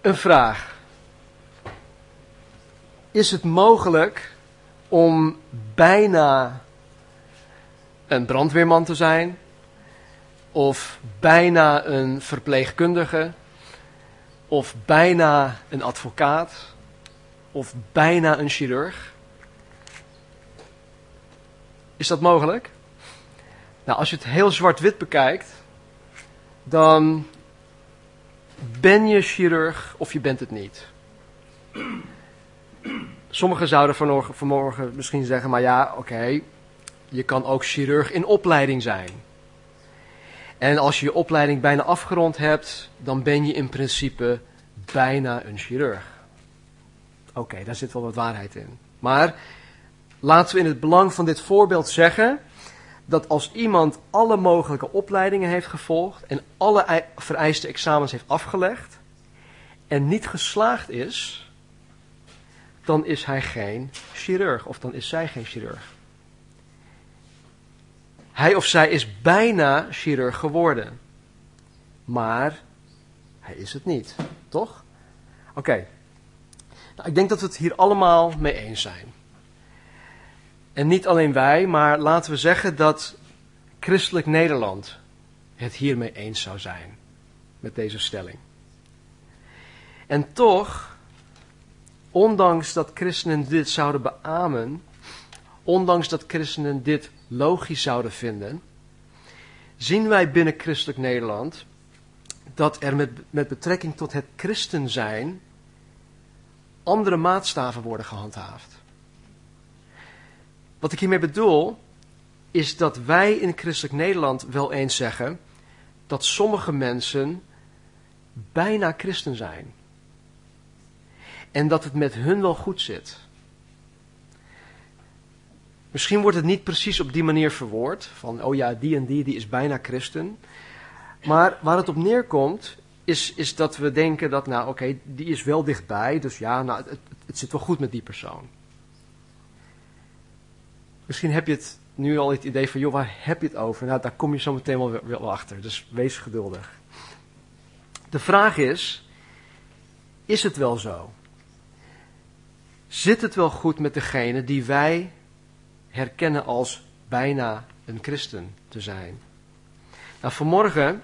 [0.00, 0.74] Een vraag.
[3.10, 4.32] Is het mogelijk
[4.88, 5.40] om
[5.74, 6.60] bijna
[8.06, 9.38] een brandweerman te zijn?
[10.52, 13.32] Of bijna een verpleegkundige?
[14.48, 16.52] Of bijna een advocaat?
[17.52, 19.12] Of bijna een chirurg?
[21.96, 22.70] Is dat mogelijk?
[23.84, 25.46] Nou, als je het heel zwart-wit bekijkt,
[26.62, 27.26] dan
[28.80, 30.86] ben je chirurg of je bent het niet.
[33.30, 36.40] Sommigen zouden vanmorgen, vanmorgen misschien zeggen, maar ja, oké,
[37.08, 39.10] je kan ook chirurg in opleiding zijn.
[40.58, 44.40] En als je je opleiding bijna afgerond hebt, dan ben je in principe
[44.92, 46.06] bijna een chirurg.
[47.34, 48.78] Oké, daar zit wel wat waarheid in.
[48.98, 49.34] Maar
[50.20, 52.40] laten we in het belang van dit voorbeeld zeggen
[53.10, 58.98] dat als iemand alle mogelijke opleidingen heeft gevolgd en alle vereiste examens heeft afgelegd
[59.88, 61.50] en niet geslaagd is,
[62.84, 65.92] dan is hij geen chirurg of dan is zij geen chirurg.
[68.32, 71.00] Hij of zij is bijna chirurg geworden,
[72.04, 72.60] maar
[73.40, 74.14] hij is het niet,
[74.48, 74.84] toch?
[75.54, 75.86] Oké,
[76.96, 79.12] nou, ik denk dat we het hier allemaal mee eens zijn.
[80.72, 83.16] En niet alleen wij, maar laten we zeggen dat
[83.80, 84.98] christelijk Nederland
[85.54, 86.98] het hiermee eens zou zijn.
[87.60, 88.38] Met deze stelling.
[90.06, 90.96] En toch,
[92.10, 94.82] ondanks dat christenen dit zouden beamen,
[95.62, 98.62] ondanks dat christenen dit logisch zouden vinden,
[99.76, 101.64] zien wij binnen christelijk Nederland
[102.54, 105.40] dat er met, met betrekking tot het christen zijn
[106.82, 108.79] andere maatstaven worden gehandhaafd.
[110.80, 111.78] Wat ik hiermee bedoel,
[112.50, 115.40] is dat wij in christelijk Nederland wel eens zeggen
[116.06, 117.42] dat sommige mensen
[118.52, 119.72] bijna christen zijn.
[121.50, 123.18] En dat het met hun wel goed zit.
[125.90, 129.24] Misschien wordt het niet precies op die manier verwoord, van oh ja, die en die,
[129.24, 130.38] die is bijna christen.
[131.24, 135.42] Maar waar het op neerkomt, is, is dat we denken dat, nou oké, die is
[135.42, 138.48] wel dichtbij, dus ja, nou, het, het zit wel goed met die persoon.
[141.10, 143.86] Misschien heb je het nu al het idee van, joh, waar heb je het over?
[143.86, 146.72] Nou, daar kom je zo meteen wel, wel achter, dus wees geduldig.
[148.08, 149.08] De vraag is,
[150.24, 151.12] is het wel zo?
[152.88, 155.12] Zit het wel goed met degene die wij
[155.88, 159.18] herkennen als bijna een christen te zijn?
[160.20, 161.02] Nou, vanmorgen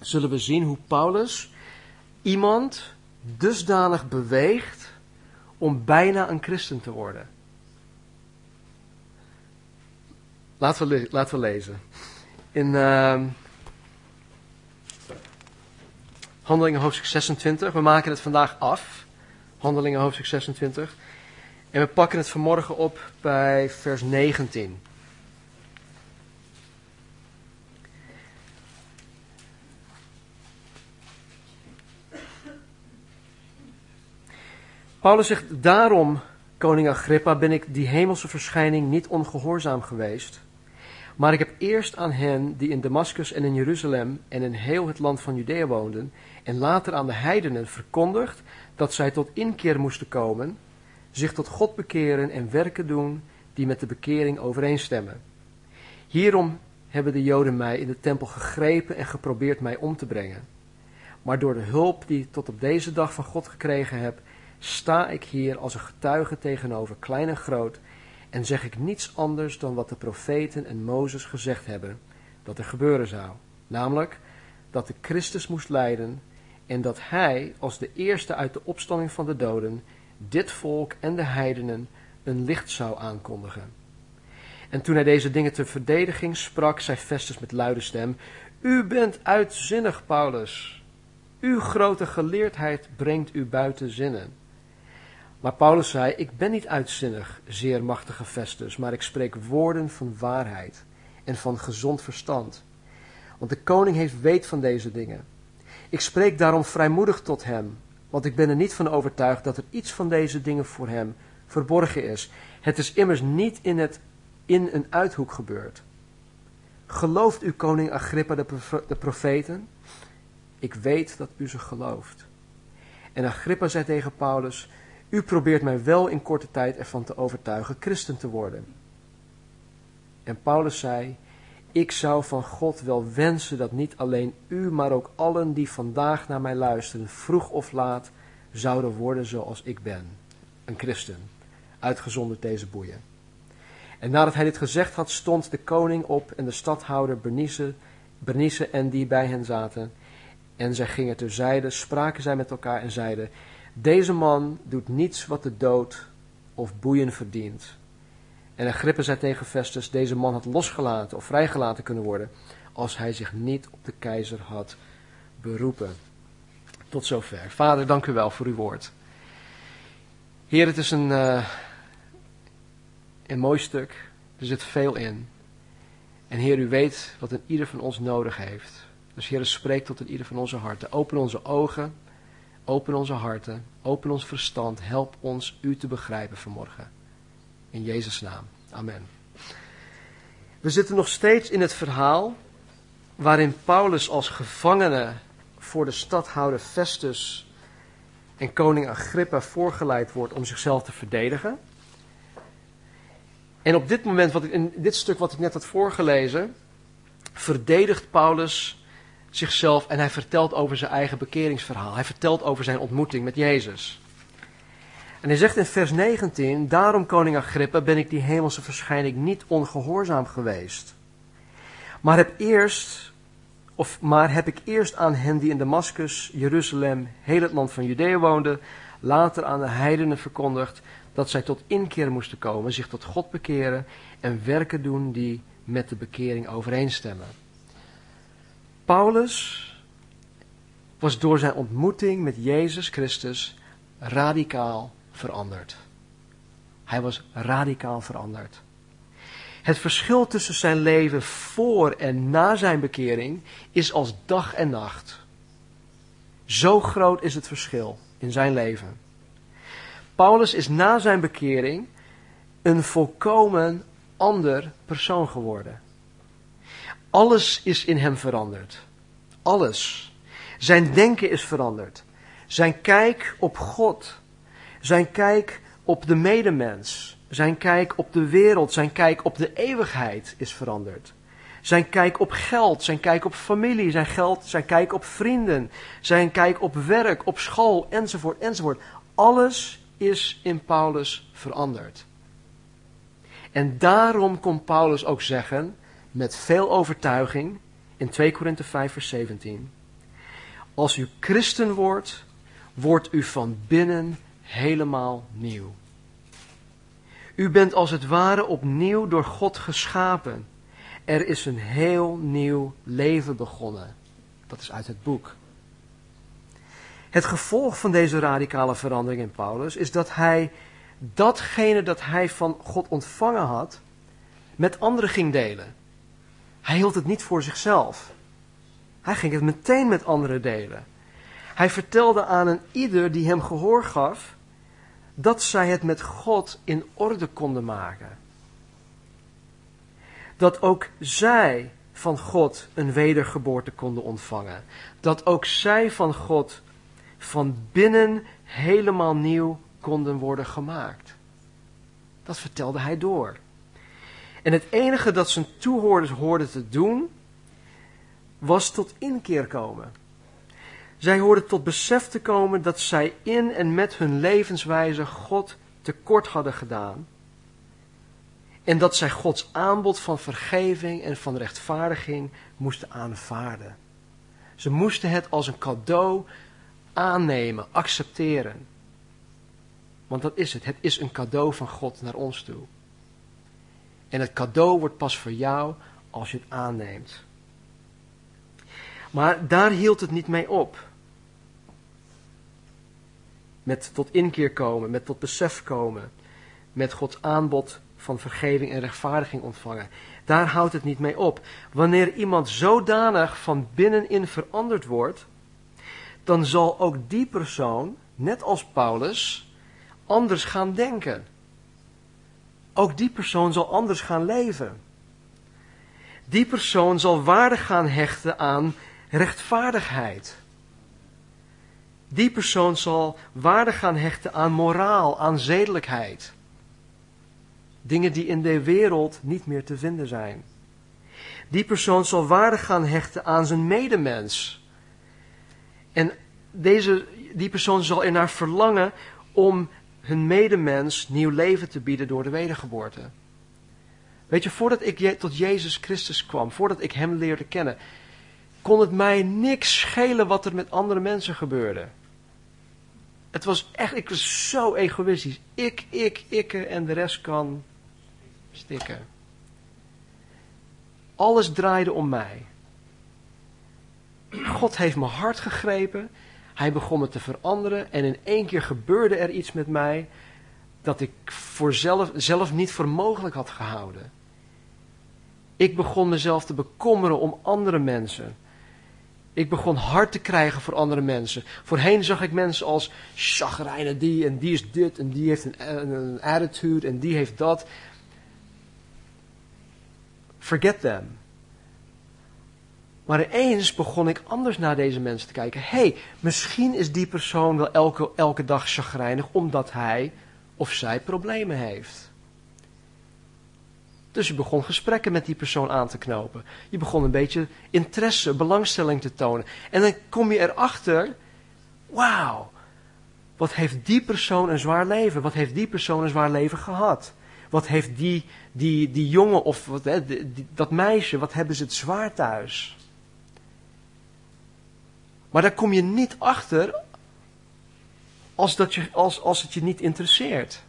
[0.00, 1.50] zullen we zien hoe Paulus
[2.22, 4.92] iemand dusdanig beweegt
[5.58, 7.34] om bijna een christen te worden.
[10.58, 11.80] Laten we, laten we lezen.
[12.52, 13.22] In uh,
[16.42, 17.72] Handelingen hoofdstuk 26.
[17.72, 19.04] We maken het vandaag af.
[19.58, 20.94] Handelingen hoofdstuk 26.
[21.70, 24.80] En we pakken het vanmorgen op bij vers 19.
[35.00, 36.20] Paulus zegt, daarom,
[36.58, 40.40] koning Agrippa, ben ik die hemelse verschijning niet ongehoorzaam geweest.
[41.16, 44.86] Maar ik heb eerst aan hen die in Damascus en in Jeruzalem en in heel
[44.86, 46.12] het land van Judea woonden,
[46.42, 48.42] en later aan de heidenen verkondigd
[48.74, 50.58] dat zij tot inkeer moesten komen,
[51.10, 53.22] zich tot God bekeren en werken doen
[53.54, 55.20] die met de bekering overeenstemmen.
[56.06, 60.44] Hierom hebben de Joden mij in de tempel gegrepen en geprobeerd mij om te brengen.
[61.22, 64.20] Maar door de hulp die ik tot op deze dag van God gekregen heb,
[64.58, 67.80] sta ik hier als een getuige tegenover klein en groot
[68.30, 71.98] en zeg ik niets anders dan wat de profeten en Mozes gezegd hebben
[72.42, 73.30] dat er gebeuren zou.
[73.66, 74.18] Namelijk
[74.70, 76.22] dat de Christus moest lijden
[76.66, 79.82] en dat hij als de eerste uit de opstanding van de doden
[80.18, 81.88] dit volk en de heidenen
[82.22, 83.72] een licht zou aankondigen.
[84.70, 88.16] En toen hij deze dingen ter verdediging sprak, zei Festus met luide stem,
[88.60, 90.84] U bent uitzinnig, Paulus.
[91.40, 94.32] Uw grote geleerdheid brengt u buiten zinnen.
[95.46, 100.16] Maar Paulus zei, ik ben niet uitzinnig, zeer machtige Festus, maar ik spreek woorden van
[100.18, 100.84] waarheid
[101.24, 102.64] en van gezond verstand.
[103.38, 105.24] Want de koning heeft weet van deze dingen.
[105.88, 107.78] Ik spreek daarom vrijmoedig tot hem,
[108.10, 111.16] want ik ben er niet van overtuigd dat er iets van deze dingen voor hem
[111.46, 112.30] verborgen is.
[112.60, 114.00] Het is immers niet in, het,
[114.46, 115.82] in een uithoek gebeurd.
[116.86, 118.46] Gelooft u koning Agrippa de,
[118.88, 119.68] de profeten?
[120.58, 122.26] Ik weet dat u ze gelooft.
[123.12, 124.68] En Agrippa zei tegen Paulus,
[125.08, 128.66] u probeert mij wel in korte tijd ervan te overtuigen christen te worden.
[130.22, 131.16] En Paulus zei,
[131.72, 136.28] ik zou van God wel wensen dat niet alleen u, maar ook allen die vandaag
[136.28, 138.10] naar mij luisteren, vroeg of laat
[138.52, 140.06] zouden worden zoals ik ben,
[140.64, 141.18] een christen,
[141.78, 143.00] uitgezonderd deze boeien.
[143.98, 147.74] En nadat hij dit gezegd had, stond de koning op en de stadhouder Bernice,
[148.18, 149.92] Bernice en die bij hen zaten.
[150.56, 153.30] En zij gingen terzijde, spraken zij met elkaar en zeiden,
[153.78, 156.06] deze man doet niets wat de dood
[156.54, 157.76] of boeien verdient.
[158.54, 162.30] En Agrippa zei tegen Festus, deze man had losgelaten of vrijgelaten kunnen worden,
[162.72, 164.76] als hij zich niet op de keizer had
[165.40, 165.90] beroepen.
[166.88, 167.50] Tot zover.
[167.50, 168.92] Vader, dank u wel voor uw woord.
[170.46, 171.46] Heer, het is een, uh,
[173.26, 174.10] een mooi stuk.
[174.38, 175.28] Er zit veel in.
[176.28, 178.86] En Heer, u weet wat een ieder van ons nodig heeft.
[179.14, 180.92] Dus Heer, spreek tot een ieder van onze harten.
[180.92, 181.94] Open onze ogen,
[182.66, 184.78] open onze harten, open ons verstand.
[184.82, 186.90] Help ons u te begrijpen vanmorgen.
[187.70, 188.44] In Jezus' naam.
[188.70, 189.06] Amen.
[190.60, 192.36] We zitten nog steeds in het verhaal
[193.16, 195.12] waarin Paulus als gevangene
[195.58, 197.46] voor de stadhouder Festus
[198.36, 201.58] en koning Agrippa voorgeleid wordt om zichzelf te verdedigen.
[203.62, 206.54] En op dit moment, wat ik, in dit stuk wat ik net had voorgelezen,
[207.32, 208.84] verdedigt Paulus
[209.36, 211.94] zichzelf en hij vertelt over zijn eigen bekeringsverhaal.
[211.94, 214.00] Hij vertelt over zijn ontmoeting met Jezus.
[215.20, 219.44] En hij zegt in vers 19, daarom koning Agrippa ben ik die hemelse verschijning niet
[219.46, 220.94] ongehoorzaam geweest.
[222.00, 223.12] Maar heb eerst,
[223.74, 227.84] of maar heb ik eerst aan hen die in Damascus, Jeruzalem, heel het land van
[227.84, 228.60] Judea woonden,
[229.00, 230.82] later aan de heidenen verkondigd
[231.14, 233.86] dat zij tot inkeer moesten komen, zich tot God bekeren
[234.20, 237.26] en werken doen die met de bekering overeenstemmen.
[238.86, 239.64] Paulus
[240.98, 243.56] was door zijn ontmoeting met Jezus Christus
[243.98, 245.76] radicaal veranderd.
[246.84, 248.62] Hij was radicaal veranderd.
[249.62, 255.20] Het verschil tussen zijn leven voor en na zijn bekering is als dag en nacht.
[256.44, 258.98] Zo groot is het verschil in zijn leven.
[260.14, 261.86] Paulus is na zijn bekering
[262.62, 263.84] een volkomen
[264.16, 265.80] ander persoon geworden.
[267.16, 268.86] Alles is in hem veranderd.
[269.42, 270.12] Alles.
[270.58, 272.04] Zijn denken is veranderd.
[272.46, 274.18] Zijn kijk op God
[274.86, 280.34] zijn kijk op de medemens, zijn kijk op de wereld, zijn kijk op de eeuwigheid
[280.38, 281.14] is veranderd.
[281.60, 285.70] Zijn kijk op geld, zijn kijk op familie, zijn, geld, zijn kijk op vrienden,
[286.00, 288.80] zijn kijk op werk, op school, enzovoort, enzovoort.
[289.14, 292.06] Alles is in Paulus veranderd.
[293.52, 295.76] En daarom kon Paulus ook zeggen,
[296.16, 297.58] met veel overtuiging,
[297.96, 299.70] in 2 Korinthe 5, vers 17:
[300.74, 302.24] Als u christen wordt,
[302.74, 305.74] wordt u van binnen helemaal nieuw.
[307.34, 310.46] U bent als het ware opnieuw door God geschapen.
[311.04, 313.94] Er is een heel nieuw leven begonnen.
[314.46, 315.34] Dat is uit het boek.
[317.10, 320.52] Het gevolg van deze radicale verandering in Paulus is dat hij
[320.98, 323.80] datgene dat hij van God ontvangen had,
[324.54, 325.75] met anderen ging delen.
[326.66, 328.12] Hij hield het niet voor zichzelf.
[329.00, 330.84] Hij ging het meteen met anderen delen.
[331.54, 334.36] Hij vertelde aan een ieder die hem gehoor gaf,
[335.14, 338.18] dat zij het met God in orde konden maken.
[340.36, 344.64] Dat ook zij van God een wedergeboorte konden ontvangen.
[345.00, 346.62] Dat ook zij van God
[347.18, 351.14] van binnen helemaal nieuw konden worden gemaakt.
[352.22, 353.36] Dat vertelde hij door.
[354.46, 357.10] En het enige dat zijn toehoorders hoorden te doen,
[358.38, 359.92] was tot inkeer komen.
[360.96, 366.26] Zij hoorden tot besef te komen dat zij in en met hun levenswijze God tekort
[366.26, 367.08] hadden gedaan.
[368.64, 373.76] En dat zij Gods aanbod van vergeving en van rechtvaardiging moesten aanvaarden.
[374.54, 376.24] Ze moesten het als een cadeau
[376.92, 378.66] aannemen, accepteren.
[380.06, 380.64] Want dat is het.
[380.64, 382.62] Het is een cadeau van God naar ons toe.
[384.16, 385.74] En het cadeau wordt pas voor jou
[386.10, 387.22] als je het aanneemt.
[389.10, 390.84] Maar daar hield het niet mee op.
[393.62, 396.10] Met tot inkeer komen, met tot besef komen,
[396.72, 399.88] met Gods aanbod van vergeving en rechtvaardiging ontvangen.
[400.24, 401.40] Daar houdt het niet mee op.
[401.72, 405.26] Wanneer iemand zodanig van binnenin veranderd wordt,
[406.24, 409.50] dan zal ook die persoon, net als Paulus,
[410.06, 411.26] anders gaan denken.
[412.78, 414.80] Ook die persoon zal anders gaan leven.
[416.24, 418.74] Die persoon zal waarde gaan hechten aan
[419.10, 420.36] rechtvaardigheid.
[422.08, 426.32] Die persoon zal waarde gaan hechten aan moraal, aan zedelijkheid.
[427.82, 430.44] Dingen die in de wereld niet meer te vinden zijn.
[431.48, 434.64] Die persoon zal waarde gaan hechten aan zijn medemens.
[435.92, 436.12] En
[436.50, 438.92] deze, die persoon zal ernaar verlangen
[439.32, 439.68] om
[440.06, 443.00] hun medemens nieuw leven te bieden door de wedergeboorte.
[444.26, 447.76] Weet je, voordat ik tot Jezus Christus kwam, voordat ik Hem leerde kennen,
[448.62, 451.88] kon het mij niks schelen wat er met andere mensen gebeurde.
[453.30, 455.40] Het was echt, ik was zo egoïstisch.
[455.54, 457.62] Ik, ik, ik en de rest kan
[458.52, 459.06] stikken.
[461.14, 462.46] Alles draaide om mij.
[464.44, 466.10] God heeft mijn hart gegrepen.
[466.56, 467.92] Hij begon me te veranderen.
[467.92, 470.08] En in één keer gebeurde er iets met mij.
[470.82, 474.12] dat ik voor zelf, zelf niet voor mogelijk had gehouden.
[475.56, 478.36] Ik begon mezelf te bekommeren om andere mensen.
[479.32, 481.42] Ik begon hard te krijgen voor andere mensen.
[481.62, 485.90] Voorheen zag ik mensen als chagrijnen die en die is dit en die heeft een,
[485.94, 487.66] een attitude en die heeft dat.
[490.38, 491.18] Forget them.
[493.06, 495.60] Maar ineens begon ik anders naar deze mensen te kijken.
[495.60, 500.12] Hé, hey, misschien is die persoon wel elke, elke dag chagrijnig omdat hij
[500.56, 502.10] of zij problemen heeft.
[504.12, 506.44] Dus je begon gesprekken met die persoon aan te knopen.
[506.68, 509.46] Je begon een beetje interesse, belangstelling te tonen.
[509.70, 511.16] En dan kom je erachter,
[511.86, 512.50] wauw,
[513.36, 515.22] wat heeft die persoon een zwaar leven?
[515.22, 517.12] Wat heeft die persoon een zwaar leven gehad?
[517.50, 520.00] Wat heeft die, die, die jongen of wat, hè,
[520.54, 522.75] dat meisje, wat hebben ze het zwaar thuis?
[525.36, 526.74] Maar daar kom je niet achter
[528.34, 530.62] als, dat je, als, als het je niet interesseert.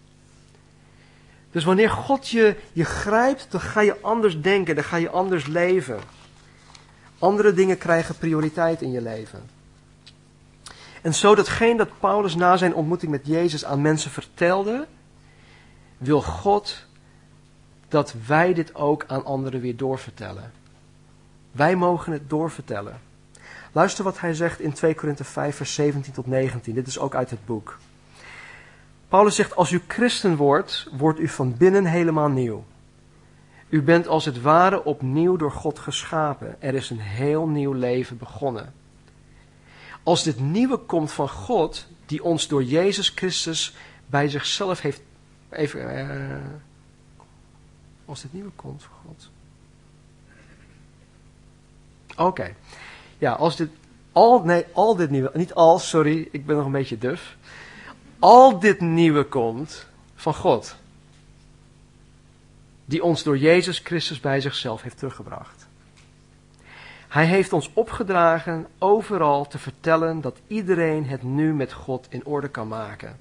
[1.51, 5.45] Dus wanneer God je, je grijpt, dan ga je anders denken, dan ga je anders
[5.45, 5.99] leven.
[7.19, 9.49] Andere dingen krijgen prioriteit in je leven.
[11.01, 14.87] En zo datgene dat Paulus na zijn ontmoeting met Jezus aan mensen vertelde,
[15.97, 16.85] wil God
[17.87, 20.51] dat wij dit ook aan anderen weer doorvertellen.
[21.51, 23.06] Wij mogen het doorvertellen.
[23.77, 26.73] Luister wat hij zegt in 2 Korinthe 5, vers 17 tot 19.
[26.73, 27.77] Dit is ook uit het boek.
[29.07, 32.65] Paulus zegt, als u christen wordt, wordt u van binnen helemaal nieuw.
[33.69, 36.61] U bent als het ware opnieuw door God geschapen.
[36.61, 38.73] Er is een heel nieuw leven begonnen.
[40.03, 45.01] Als dit nieuwe komt van God, die ons door Jezus Christus bij zichzelf heeft.
[45.49, 45.97] Even.
[45.97, 46.35] Uh,
[48.05, 49.29] als dit nieuwe komt van God.
[52.27, 52.53] Oké.
[53.17, 53.69] Ja, als dit.
[54.11, 55.31] Al, nee, al dit nieuwe.
[55.33, 57.37] Niet als, sorry, ik ben nog een beetje duf
[58.19, 60.75] al dit nieuwe komt van God.
[62.85, 65.67] Die ons door Jezus Christus bij zichzelf heeft teruggebracht.
[67.07, 72.47] Hij heeft ons opgedragen overal te vertellen dat iedereen het nu met God in orde
[72.47, 73.17] kan maken.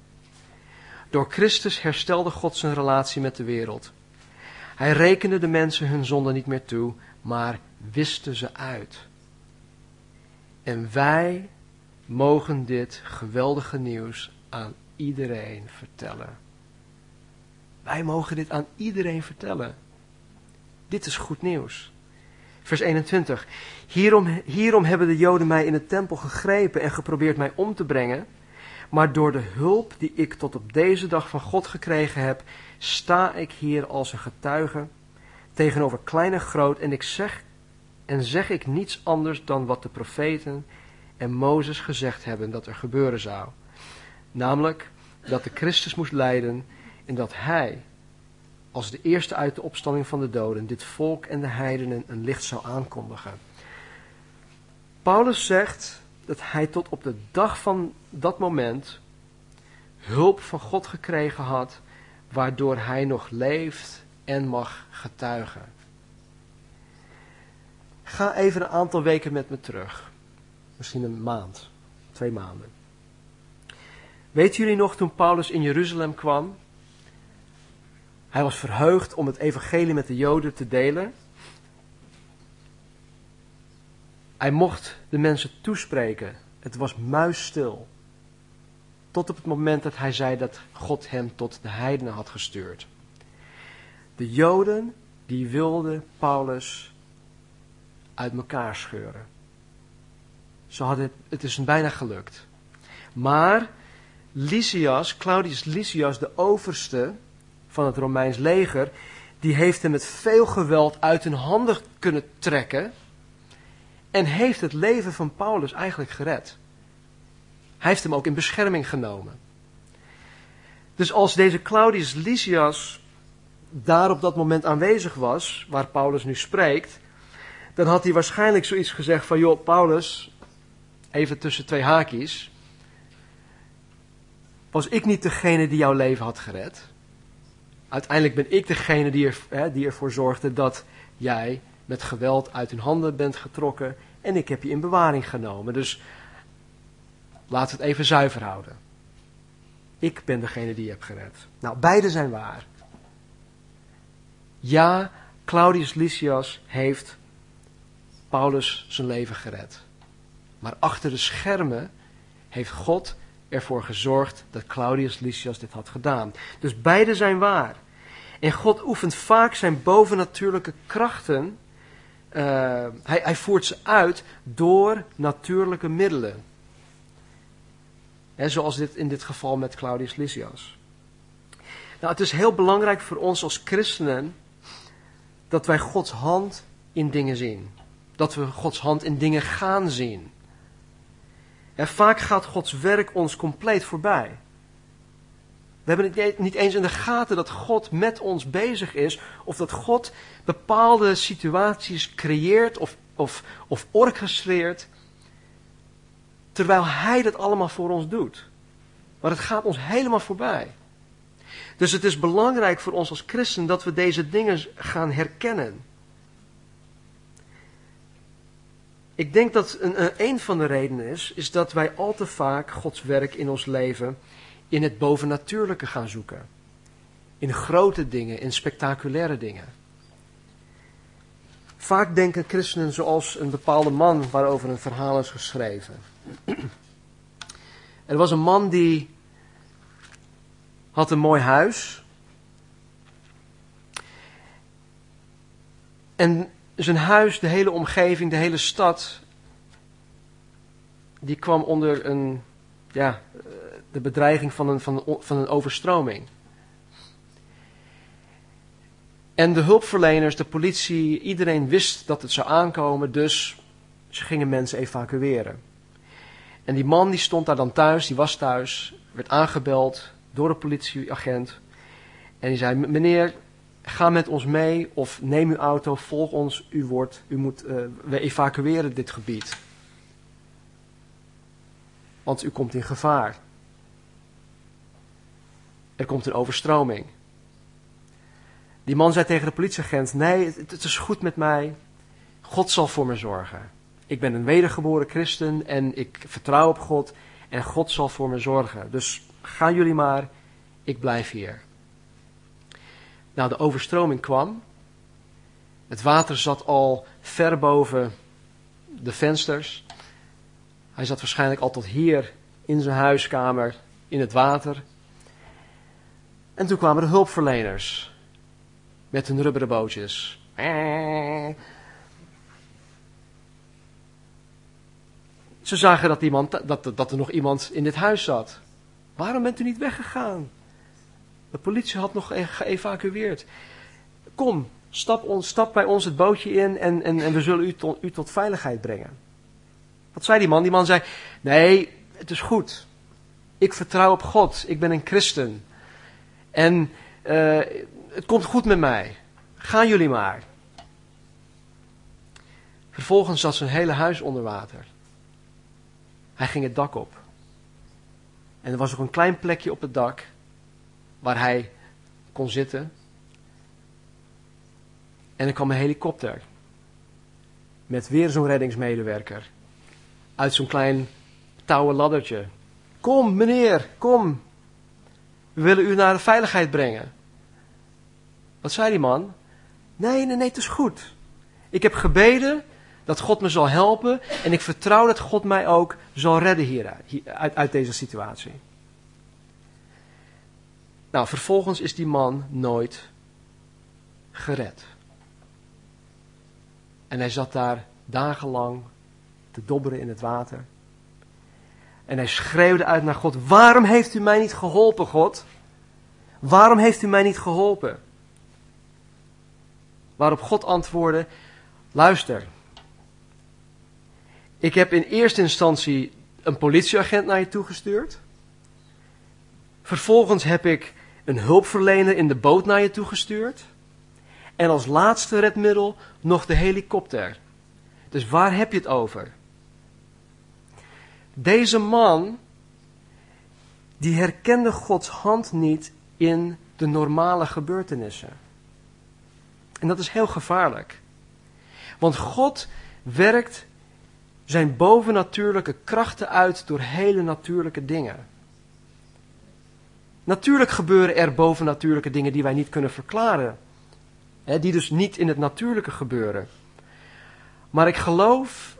[1.09, 3.91] Door Christus herstelde God zijn relatie met de wereld.
[4.75, 7.59] Hij rekende de mensen hun zonde niet meer toe, maar
[7.91, 9.06] wiste ze uit.
[10.67, 11.49] En wij
[12.05, 16.37] mogen dit geweldige nieuws aan iedereen vertellen.
[17.83, 19.75] Wij mogen dit aan iedereen vertellen.
[20.87, 21.91] Dit is goed nieuws.
[22.63, 23.47] Vers 21.
[23.87, 27.85] Hierom, hierom hebben de Joden mij in de tempel gegrepen en geprobeerd mij om te
[27.85, 28.25] brengen.
[28.89, 32.43] Maar door de hulp die ik tot op deze dag van God gekregen heb,
[32.77, 34.87] sta ik hier als een getuige
[35.53, 37.43] tegenover klein en groot en ik zeg
[38.07, 40.65] en zeg ik niets anders dan wat de profeten
[41.17, 43.49] en Mozes gezegd hebben dat er gebeuren zou.
[44.31, 44.91] Namelijk
[45.29, 46.65] dat de Christus moest lijden
[47.05, 47.81] en dat hij,
[48.71, 52.23] als de eerste uit de opstanding van de doden, dit volk en de heidenen een
[52.23, 53.33] licht zou aankondigen.
[55.01, 58.99] Paulus zegt dat hij tot op de dag van dat moment
[59.97, 61.81] hulp van God gekregen had,
[62.31, 65.76] waardoor hij nog leeft en mag getuigen.
[68.07, 70.11] Ga even een aantal weken met me terug.
[70.77, 71.69] Misschien een maand,
[72.11, 72.69] twee maanden.
[74.31, 76.55] Weet jullie nog toen Paulus in Jeruzalem kwam?
[78.29, 81.13] Hij was verheugd om het evangelie met de Joden te delen.
[84.37, 86.35] Hij mocht de mensen toespreken.
[86.59, 87.87] Het was muisstil.
[89.11, 92.87] Tot op het moment dat hij zei dat God hem tot de heidenen had gestuurd.
[94.15, 94.93] De Joden
[95.25, 96.91] die wilden Paulus
[98.17, 99.25] uit elkaar scheuren.
[100.67, 102.47] Ze hadden, het, het is bijna gelukt.
[103.13, 103.69] Maar
[104.31, 107.13] Lysias, Claudius Lysias, de overste
[107.67, 108.91] van het Romeins leger,
[109.39, 112.93] die heeft hem met veel geweld uit hun handen kunnen trekken
[114.11, 116.57] en heeft het leven van Paulus eigenlijk gered.
[117.77, 119.39] Hij heeft hem ook in bescherming genomen.
[120.95, 123.01] Dus als deze Claudius Lysias
[123.69, 126.99] daar op dat moment aanwezig was, waar Paulus nu spreekt,
[127.77, 130.31] dan had hij waarschijnlijk zoiets gezegd van, joh, Paulus,
[131.11, 132.51] even tussen twee haakjes.
[134.71, 136.87] Was ik niet degene die jouw leven had gered?
[137.89, 140.85] Uiteindelijk ben ik degene die, er, hè, die ervoor zorgde dat
[141.17, 145.73] jij met geweld uit hun handen bent getrokken en ik heb je in bewaring genomen.
[145.73, 146.01] Dus
[147.47, 148.77] laten we het even zuiver houden.
[149.99, 151.35] Ik ben degene die je hebt gered.
[151.59, 152.65] Nou, beide zijn waar.
[154.59, 155.11] Ja,
[155.45, 157.17] Claudius Lysias heeft
[158.29, 159.81] Paulus zijn leven gered.
[160.59, 161.91] Maar achter de schermen
[162.49, 163.15] heeft God
[163.49, 166.33] ervoor gezorgd dat Claudius Lysias dit had gedaan.
[166.59, 167.75] Dus beide zijn waar.
[168.39, 171.57] En God oefent vaak zijn bovennatuurlijke krachten.
[172.29, 172.43] Uh,
[173.03, 176.43] hij, hij voert ze uit door natuurlijke middelen.
[178.35, 180.77] Zoals dit in dit geval met Claudius Lysias.
[181.99, 184.35] Nou, het is heel belangrijk voor ons als christenen
[185.47, 187.69] dat wij Gods hand in dingen zien.
[188.17, 190.31] Dat we Gods hand in dingen gaan zien.
[191.75, 194.37] En vaak gaat Gods werk ons compleet voorbij.
[195.83, 199.57] We hebben het niet eens in de gaten dat God met ons bezig is, of
[199.57, 200.11] dat God
[200.45, 204.87] bepaalde situaties creëert of, of, of orchestreert,
[206.51, 208.49] terwijl Hij dat allemaal voor ons doet.
[209.19, 210.71] Maar het gaat ons helemaal voorbij.
[211.77, 215.83] Dus het is belangrijk voor ons als christen dat we deze dingen gaan herkennen.
[219.17, 222.71] Ik denk dat een, een van de redenen is, is dat wij al te vaak
[222.71, 224.17] Gods werk in ons leven
[224.69, 226.47] in het bovennatuurlijke gaan zoeken.
[227.37, 229.65] In grote dingen, in spectaculaire dingen.
[231.77, 235.95] Vaak denken christenen zoals een bepaalde man waarover een verhaal is geschreven.
[238.05, 239.09] Er was een man die
[240.91, 242.03] had een mooi huis.
[246.15, 246.51] En
[246.83, 249.19] zijn huis, de hele omgeving, de hele stad,
[251.19, 252.41] die kwam onder een,
[252.91, 253.21] ja,
[253.91, 256.27] de bedreiging van een, van, van een overstroming.
[259.35, 263.57] En de hulpverleners, de politie, iedereen wist dat het zou aankomen, dus
[264.09, 265.59] ze gingen mensen evacueren.
[266.63, 270.57] En die man die stond daar dan thuis, die was thuis, werd aangebeld door een
[270.57, 271.59] politieagent.
[272.39, 273.33] En die zei, meneer,
[273.87, 277.75] ga met ons mee of neem uw auto, volg ons, u wordt, u moet, uh,
[278.03, 279.57] we evacueren dit gebied.
[282.23, 283.37] Want u komt in gevaar.
[285.95, 287.05] Er komt een overstroming.
[288.83, 291.75] Die man zei tegen de politieagent: Nee, het, het is goed met mij.
[292.41, 293.71] God zal voor me zorgen.
[294.07, 297.13] Ik ben een wedergeboren christen en ik vertrouw op God
[297.49, 298.91] en God zal voor me zorgen.
[298.91, 300.29] Dus gaan jullie maar,
[300.83, 301.65] ik blijf hier.
[303.37, 304.63] Nou, de overstroming kwam.
[305.87, 308.13] Het water zat al ver boven
[309.01, 309.85] de vensters.
[310.93, 312.33] Hij zat waarschijnlijk al tot hier
[312.65, 313.75] in zijn huiskamer
[314.07, 314.83] in het water.
[316.53, 318.13] En toen kwamen de hulpverleners
[319.09, 320.41] met hun rubberen bootjes.
[325.61, 328.59] Ze zagen dat, iemand, dat, dat er nog iemand in dit huis zat.
[329.15, 330.49] Waarom bent u niet weggegaan?
[331.51, 333.45] De politie had nog geëvacueerd.
[334.35, 337.73] Kom, stap, ons, stap bij ons het bootje in en, en, en we zullen u
[337.73, 339.17] tot, u tot veiligheid brengen.
[340.13, 340.61] Wat zei die man?
[340.61, 341.01] Die man zei:
[341.41, 342.85] Nee, het is goed.
[343.57, 344.65] Ik vertrouw op God.
[344.67, 345.63] Ik ben een christen.
[346.51, 346.91] En
[347.23, 347.59] uh,
[348.09, 349.15] het komt goed met mij.
[349.55, 350.43] Gaan jullie maar.
[352.91, 354.85] Vervolgens zat zijn hele huis onder water.
[356.35, 357.13] Hij ging het dak op.
[358.61, 360.25] En er was ook een klein plekje op het dak
[361.19, 361.71] waar hij
[362.31, 362.91] kon zitten.
[365.35, 366.41] En er kwam een helikopter.
[367.85, 369.49] Met weer zo'n reddingsmedewerker.
[370.35, 371.07] Uit zo'n klein
[371.65, 372.45] touwen laddertje.
[372.99, 374.41] Kom, meneer, kom.
[375.53, 377.13] We willen u naar de veiligheid brengen.
[378.61, 379.33] Wat zei die man?
[379.95, 381.13] Nee, nee, nee, het is goed.
[381.69, 382.63] Ik heb gebeden
[383.05, 387.21] dat God me zal helpen en ik vertrouw dat God mij ook zal redden hieruit,
[387.25, 388.51] uit, uit deze situatie.
[391.09, 393.09] Nou, vervolgens is die man nooit
[394.31, 394.85] gered.
[397.07, 398.83] En hij zat daar dagenlang
[399.51, 400.65] te dobberen in het water.
[402.05, 405.45] En hij schreeuwde uit naar God: Waarom heeft u mij niet geholpen, God?
[406.39, 407.99] Waarom heeft u mij niet geholpen?
[410.15, 411.25] Waarop God antwoordde:
[411.91, 412.47] Luister.
[414.59, 418.19] Ik heb in eerste instantie een politieagent naar je toegestuurd.
[419.81, 420.93] Vervolgens heb ik
[421.27, 423.65] een hulpverlener in de boot naar je toegestuurd.
[424.55, 427.39] En als laatste redmiddel nog de helikopter
[428.09, 429.31] Dus waar heb je het over?
[431.33, 432.37] Deze man,
[433.97, 438.37] die herkende Gods hand niet in de normale gebeurtenissen.
[439.79, 441.01] En dat is heel gevaarlijk.
[441.99, 442.67] Want God
[443.03, 443.65] werkt
[444.45, 448.27] zijn bovennatuurlijke krachten uit door hele natuurlijke dingen.
[450.27, 453.57] Natuurlijk gebeuren er bovennatuurlijke dingen die wij niet kunnen verklaren.
[454.43, 456.47] Hè, die dus niet in het natuurlijke gebeuren.
[457.69, 458.77] Maar ik geloof,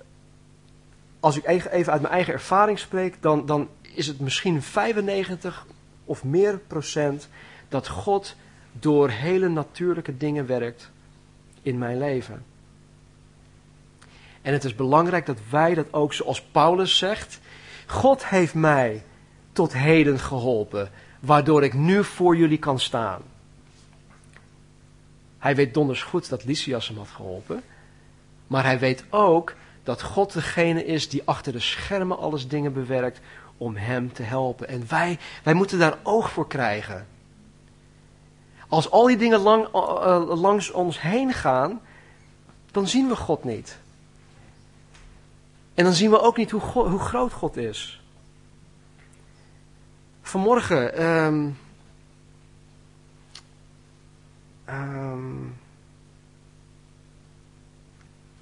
[1.19, 5.65] als ik even uit mijn eigen ervaring spreek, dan, dan is het misschien 95
[6.05, 7.27] of meer procent
[7.69, 8.35] dat God
[8.71, 10.91] door hele natuurlijke dingen werkt
[11.61, 12.45] in mijn leven.
[14.41, 17.39] En het is belangrijk dat wij dat ook, zoals Paulus zegt,
[17.85, 19.03] God heeft mij
[19.51, 23.21] tot heden geholpen, waardoor ik nu voor jullie kan staan.
[25.37, 27.63] Hij weet donders goed dat Lysias hem had geholpen,
[28.47, 33.19] maar hij weet ook dat God degene is die achter de schermen alles dingen bewerkt
[33.57, 34.67] om hem te helpen.
[34.67, 37.07] En wij, wij moeten daar oog voor krijgen.
[38.67, 41.81] Als al die dingen lang, uh, langs ons heen gaan,
[42.71, 43.77] dan zien we God niet.
[45.73, 47.96] En dan zien we ook niet hoe, hoe groot God is.
[50.27, 51.03] Vanmorgen.
[51.03, 51.57] Um,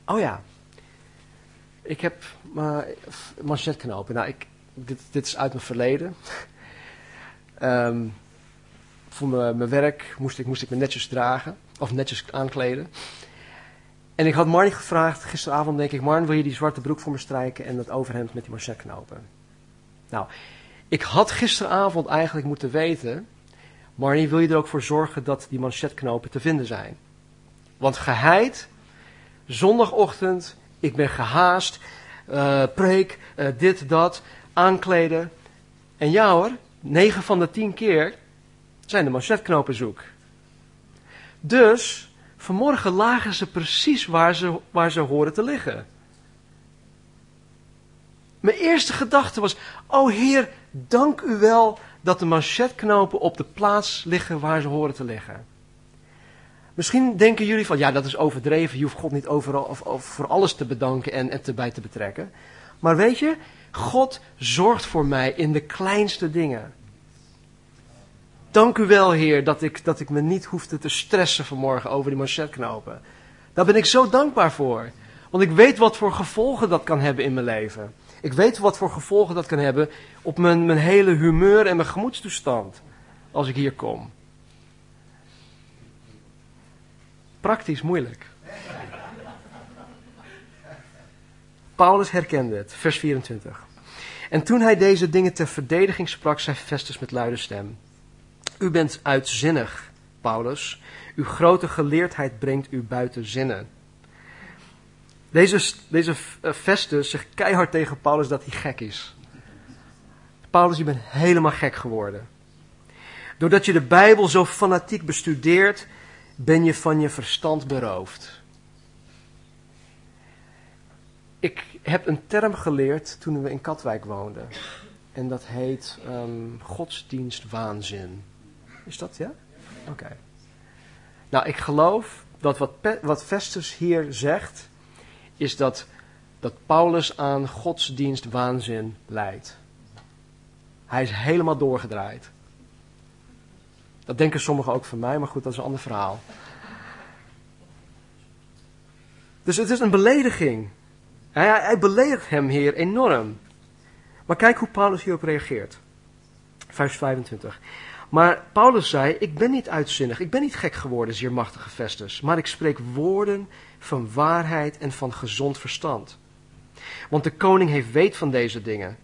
[0.06, 0.42] oh ja.
[1.82, 2.24] Ik heb
[2.56, 2.78] uh,
[3.44, 4.16] manchetknopen.
[4.16, 6.16] Nou, ik, dit, is uit mijn verleden.
[7.62, 8.14] um,
[9.16, 11.58] voor mijn werk moest ik, moest ik me netjes dragen.
[11.80, 12.88] Of netjes aankleden.
[14.16, 17.12] En ik had Marnie gevraagd, gisteravond denk ik, Marn, wil je die zwarte broek voor
[17.12, 19.28] me strijken en dat overhemd met die manchetknopen?
[20.10, 20.28] Nou,
[20.88, 23.28] ik had gisteravond eigenlijk moeten weten,
[23.96, 26.98] Marnie, wil je er ook voor zorgen dat die manchetknopen te vinden zijn?
[27.78, 28.68] Want geheid,
[29.46, 31.80] zondagochtend, ik ben gehaast,
[32.30, 34.22] uh, preek, uh, dit, dat,
[34.54, 35.32] aankleden.
[35.98, 38.16] En ja hoor, 9 van de 10 keer
[38.86, 40.02] zijn de manchetknopen zoek.
[41.40, 42.10] Dus
[42.46, 45.88] Vanmorgen lagen ze precies waar ze, waar ze horen te liggen.
[48.40, 49.56] Mijn eerste gedachte was:
[49.88, 50.50] Oh Heer,
[50.88, 55.46] dank u wel dat de manchetknopen op de plaats liggen waar ze horen te liggen.
[56.74, 58.78] Misschien denken jullie van: Ja, dat is overdreven.
[58.78, 62.32] Je hoeft God niet overal of, of voor alles te bedanken en, erbij te betrekken.
[62.80, 63.36] Maar weet je,
[63.72, 66.74] God zorgt voor mij in de kleinste dingen.
[68.52, 72.10] Dank u wel, Heer, dat ik, dat ik me niet hoefde te stressen vanmorgen over
[72.10, 73.02] die manchetknopen.
[73.54, 74.92] Daar ben ik zo dankbaar voor.
[75.30, 77.94] Want ik weet wat voor gevolgen dat kan hebben in mijn leven.
[78.26, 79.90] Ik weet wat voor gevolgen dat kan hebben
[80.22, 82.82] op mijn, mijn hele humeur en mijn gemoedstoestand.
[83.32, 84.12] Als ik hier kom.
[87.40, 88.30] Praktisch moeilijk.
[91.76, 93.64] Paulus herkende het, vers 24.
[94.30, 97.78] En toen hij deze dingen ter verdediging sprak, zei Festus met luide stem.
[98.60, 100.82] U bent uitzinnig, Paulus.
[101.16, 103.75] Uw grote geleerdheid brengt u buiten zinnen.
[105.36, 106.16] Deze, deze
[106.54, 109.16] Festus zegt keihard tegen Paulus dat hij gek is.
[110.50, 112.28] Paulus, je bent helemaal gek geworden.
[113.38, 115.88] Doordat je de Bijbel zo fanatiek bestudeert,
[116.36, 118.42] ben je van je verstand beroofd.
[121.40, 124.48] Ik heb een term geleerd toen we in Katwijk woonden.
[125.12, 128.24] En dat heet um, godsdienstwaanzin.
[128.86, 129.34] Is dat ja?
[129.88, 130.18] Oké.
[131.30, 132.72] Nou, ik geloof dat wat,
[133.02, 134.70] wat Festus hier zegt,
[135.38, 135.86] is dat,
[136.40, 139.58] dat Paulus aan godsdienst waanzin leidt.
[140.86, 142.30] Hij is helemaal doorgedraaid.
[144.06, 146.20] Dat denken sommigen ook van mij, maar goed, dat is een ander verhaal.
[149.44, 150.70] Dus het is een belediging.
[151.32, 153.38] Hij, hij beledigt hem hier enorm.
[154.26, 155.78] Maar kijk hoe Paulus hierop reageert.
[156.68, 157.60] Vers 25.
[158.10, 162.22] Maar Paulus zei, ik ben niet uitzinnig, ik ben niet gek geworden, zeer machtige Festus,
[162.22, 163.48] maar ik spreek woorden
[163.86, 166.18] van waarheid en van gezond verstand.
[167.10, 168.98] Want de koning heeft weet van deze dingen.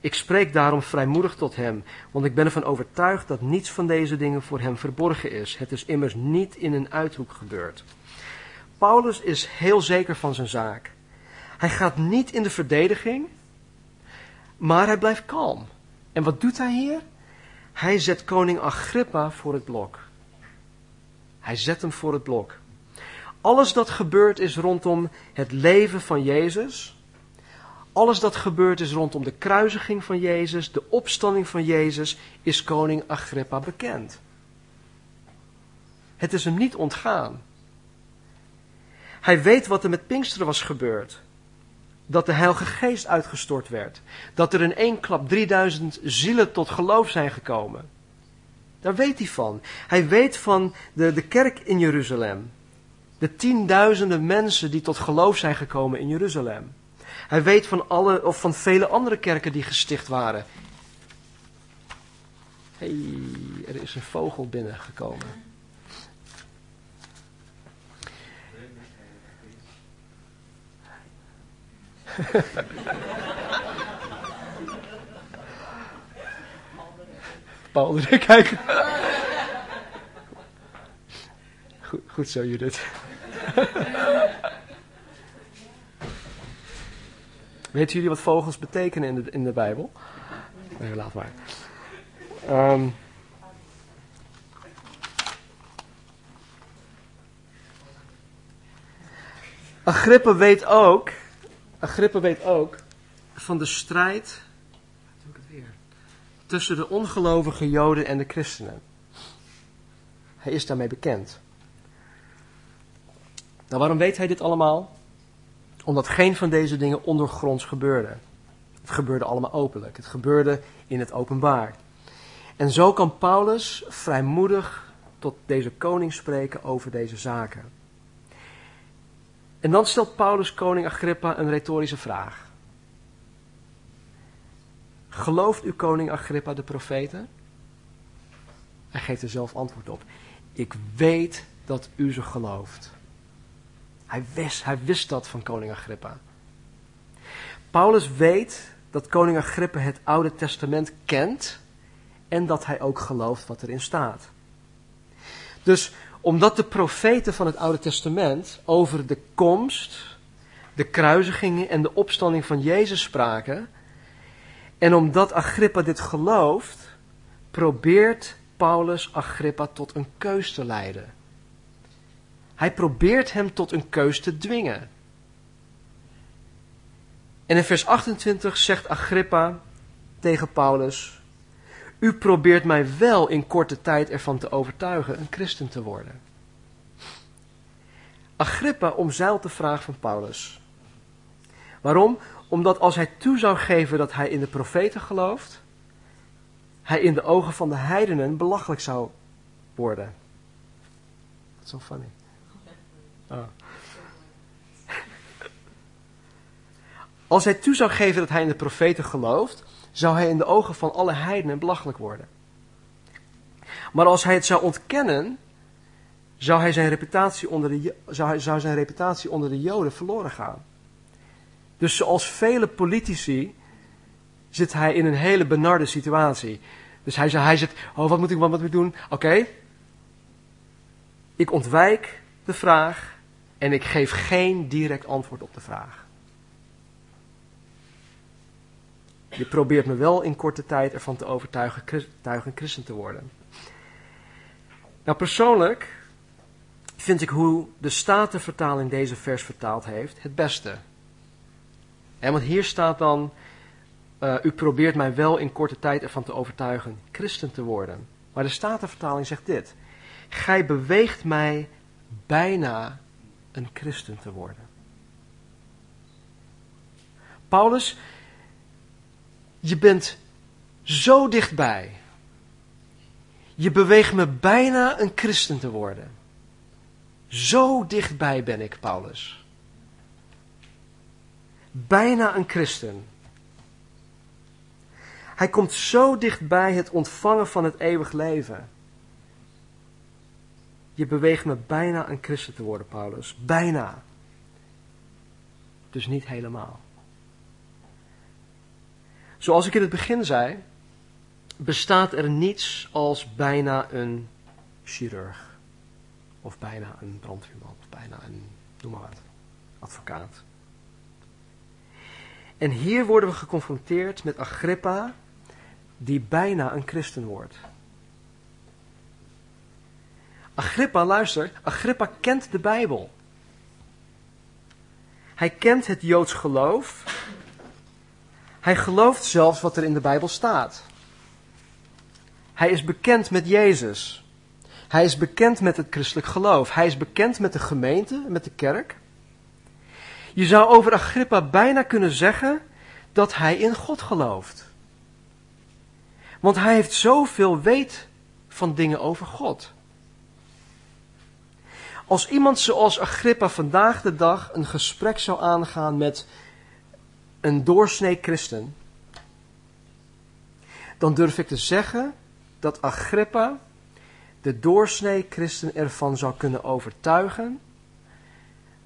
[0.00, 4.16] Ik spreek daarom vrijmoedig tot hem, want ik ben ervan overtuigd dat niets van deze
[4.16, 5.56] dingen voor hem verborgen is.
[5.56, 7.84] Het is immers niet in een uithoek gebeurd.
[8.78, 10.90] Paulus is heel zeker van zijn zaak.
[11.58, 13.26] Hij gaat niet in de verdediging,
[14.56, 15.66] maar hij blijft kalm.
[16.12, 17.00] En wat doet hij hier?
[17.72, 19.98] Hij zet koning Agrippa voor het blok.
[21.40, 22.59] Hij zet hem voor het blok.
[23.40, 27.00] Alles dat gebeurd is rondom het leven van Jezus,
[27.92, 33.02] alles dat gebeurd is rondom de kruisiging van Jezus, de opstanding van Jezus, is koning
[33.06, 34.20] Agrippa bekend.
[36.16, 37.42] Het is hem niet ontgaan.
[39.20, 41.20] Hij weet wat er met Pinksteren was gebeurd.
[42.06, 44.00] Dat de Heilige Geest uitgestort werd.
[44.34, 47.88] Dat er in één klap 3000 zielen tot geloof zijn gekomen.
[48.80, 49.60] Daar weet hij van.
[49.86, 52.50] Hij weet van de, de kerk in Jeruzalem.
[53.20, 56.72] De tienduizenden mensen die tot geloof zijn gekomen in Jeruzalem.
[57.04, 60.44] Hij weet van, alle, of van vele andere kerken die gesticht waren.
[62.78, 62.94] hey,
[63.68, 65.26] er is een vogel binnengekomen.
[77.72, 78.58] Paul kijken.
[81.80, 83.08] Goed, goed zo, Judith.
[87.70, 89.92] Weten jullie wat vogels betekenen in de, in de Bijbel?
[90.78, 91.30] Nee, laat maar.
[92.48, 92.94] Um,
[99.82, 101.10] Agrippa weet ook,
[101.78, 102.76] Agrippa weet ook
[103.34, 104.42] van de strijd
[106.46, 108.82] tussen de ongelovige Joden en de christenen.
[110.36, 111.40] Hij is daarmee bekend.
[113.70, 114.96] Nou, waarom weet hij dit allemaal?
[115.84, 118.16] Omdat geen van deze dingen ondergronds gebeurde.
[118.80, 119.96] Het gebeurde allemaal openlijk.
[119.96, 121.74] Het gebeurde in het openbaar.
[122.56, 127.64] En zo kan Paulus vrijmoedig tot deze koning spreken over deze zaken.
[129.60, 132.48] En dan stelt Paulus koning Agrippa een retorische vraag.
[135.08, 137.28] Gelooft u koning Agrippa de profeten?
[138.88, 140.02] Hij geeft er zelf antwoord op.
[140.52, 142.98] Ik weet dat u ze gelooft.
[144.10, 146.18] Hij wist, hij wist dat van koning Agrippa.
[147.70, 151.60] Paulus weet dat koning Agrippa het Oude Testament kent
[152.28, 154.30] en dat hij ook gelooft wat erin staat.
[155.62, 160.16] Dus omdat de profeten van het Oude Testament over de komst,
[160.74, 163.68] de kruisigingen en de opstanding van Jezus spraken,
[164.78, 166.78] en omdat Agrippa dit gelooft,
[167.50, 171.19] probeert Paulus Agrippa tot een keus te leiden.
[172.60, 174.90] Hij probeert hem tot een keus te dwingen.
[177.46, 179.60] En in vers 28 zegt Agrippa
[180.18, 181.22] tegen Paulus:
[181.98, 186.20] U probeert mij wel in korte tijd ervan te overtuigen een christen te worden.
[188.36, 190.60] Agrippa omzeilt de vraag van Paulus.
[191.80, 192.18] Waarom?
[192.48, 195.62] Omdat als hij toe zou geven dat hij in de profeten gelooft,
[196.82, 199.10] hij in de ogen van de heidenen belachelijk zou
[199.74, 200.14] worden.
[201.58, 202.08] Dat is funny.
[203.30, 203.38] Oh.
[207.26, 210.44] Als hij toe zou geven dat hij in de profeten gelooft, zou hij in de
[210.44, 212.28] ogen van alle heidenen belachelijk worden.
[213.92, 215.38] Maar als hij het zou ontkennen,
[216.36, 220.64] zou, hij zijn reputatie onder de, zou, zou zijn reputatie onder de Joden verloren gaan.
[221.78, 223.54] Dus zoals vele politici
[224.48, 226.60] zit hij in een hele benarde situatie.
[227.04, 228.94] Dus hij, hij zegt, oh wat moet ik, wat moet ik doen?
[229.10, 229.46] Oké,
[231.36, 233.18] ik ontwijk de vraag
[233.60, 236.06] en ik geef geen direct antwoord op de vraag.
[239.28, 243.30] Je probeert me wel in korte tijd ervan te overtuigen, christen te worden.
[245.04, 245.94] Nou, persoonlijk
[246.96, 250.76] vind ik hoe de Statenvertaling deze vers vertaald heeft het beste.
[252.18, 253.32] Want hier staat dan,
[254.20, 258.06] uh, u probeert mij wel in korte tijd ervan te overtuigen christen te worden.
[258.32, 259.74] Maar de Statenvertaling zegt dit.
[260.28, 261.68] Gij beweegt mij
[262.26, 263.00] bijna
[263.52, 264.68] een christen te worden.
[267.48, 267.96] Paulus,
[269.60, 270.18] je bent
[270.82, 271.92] zo dichtbij.
[273.54, 276.10] Je beweegt me bijna een christen te worden.
[277.26, 279.44] Zo dichtbij ben ik, Paulus.
[281.70, 283.04] Bijna een christen.
[285.24, 288.68] Hij komt zo dichtbij het ontvangen van het eeuwig leven.
[291.00, 293.36] Je beweegt me bijna een christen te worden, Paulus.
[293.44, 294.02] Bijna.
[295.90, 296.80] Dus niet helemaal.
[299.38, 300.62] Zoals ik in het begin zei,
[301.56, 304.28] bestaat er niets als bijna een
[304.84, 305.58] chirurg.
[306.40, 308.42] Of bijna een brandweerman, of bijna een,
[308.82, 309.20] noem maar wat,
[309.78, 310.42] advocaat.
[312.58, 315.14] En hier worden we geconfronteerd met Agrippa,
[315.96, 317.58] die bijna een christen wordt.
[320.60, 323.10] Agrippa, luister, Agrippa kent de Bijbel.
[325.34, 327.04] Hij kent het Joods geloof.
[328.60, 330.82] Hij gelooft zelfs wat er in de Bijbel staat.
[332.54, 334.24] Hij is bekend met Jezus.
[334.88, 336.74] Hij is bekend met het christelijk geloof.
[336.74, 338.96] Hij is bekend met de gemeente, met de kerk.
[340.34, 342.60] Je zou over Agrippa bijna kunnen zeggen
[343.12, 344.68] dat hij in God gelooft.
[346.40, 348.08] Want hij heeft zoveel weet
[348.48, 349.72] van dingen over God.
[352.10, 356.26] Als iemand zoals Agrippa vandaag de dag een gesprek zou aangaan met
[357.40, 358.74] een doorsnee christen,
[360.98, 362.14] dan durf ik te zeggen
[362.58, 363.58] dat Agrippa
[364.40, 367.60] de doorsnee christen ervan zou kunnen overtuigen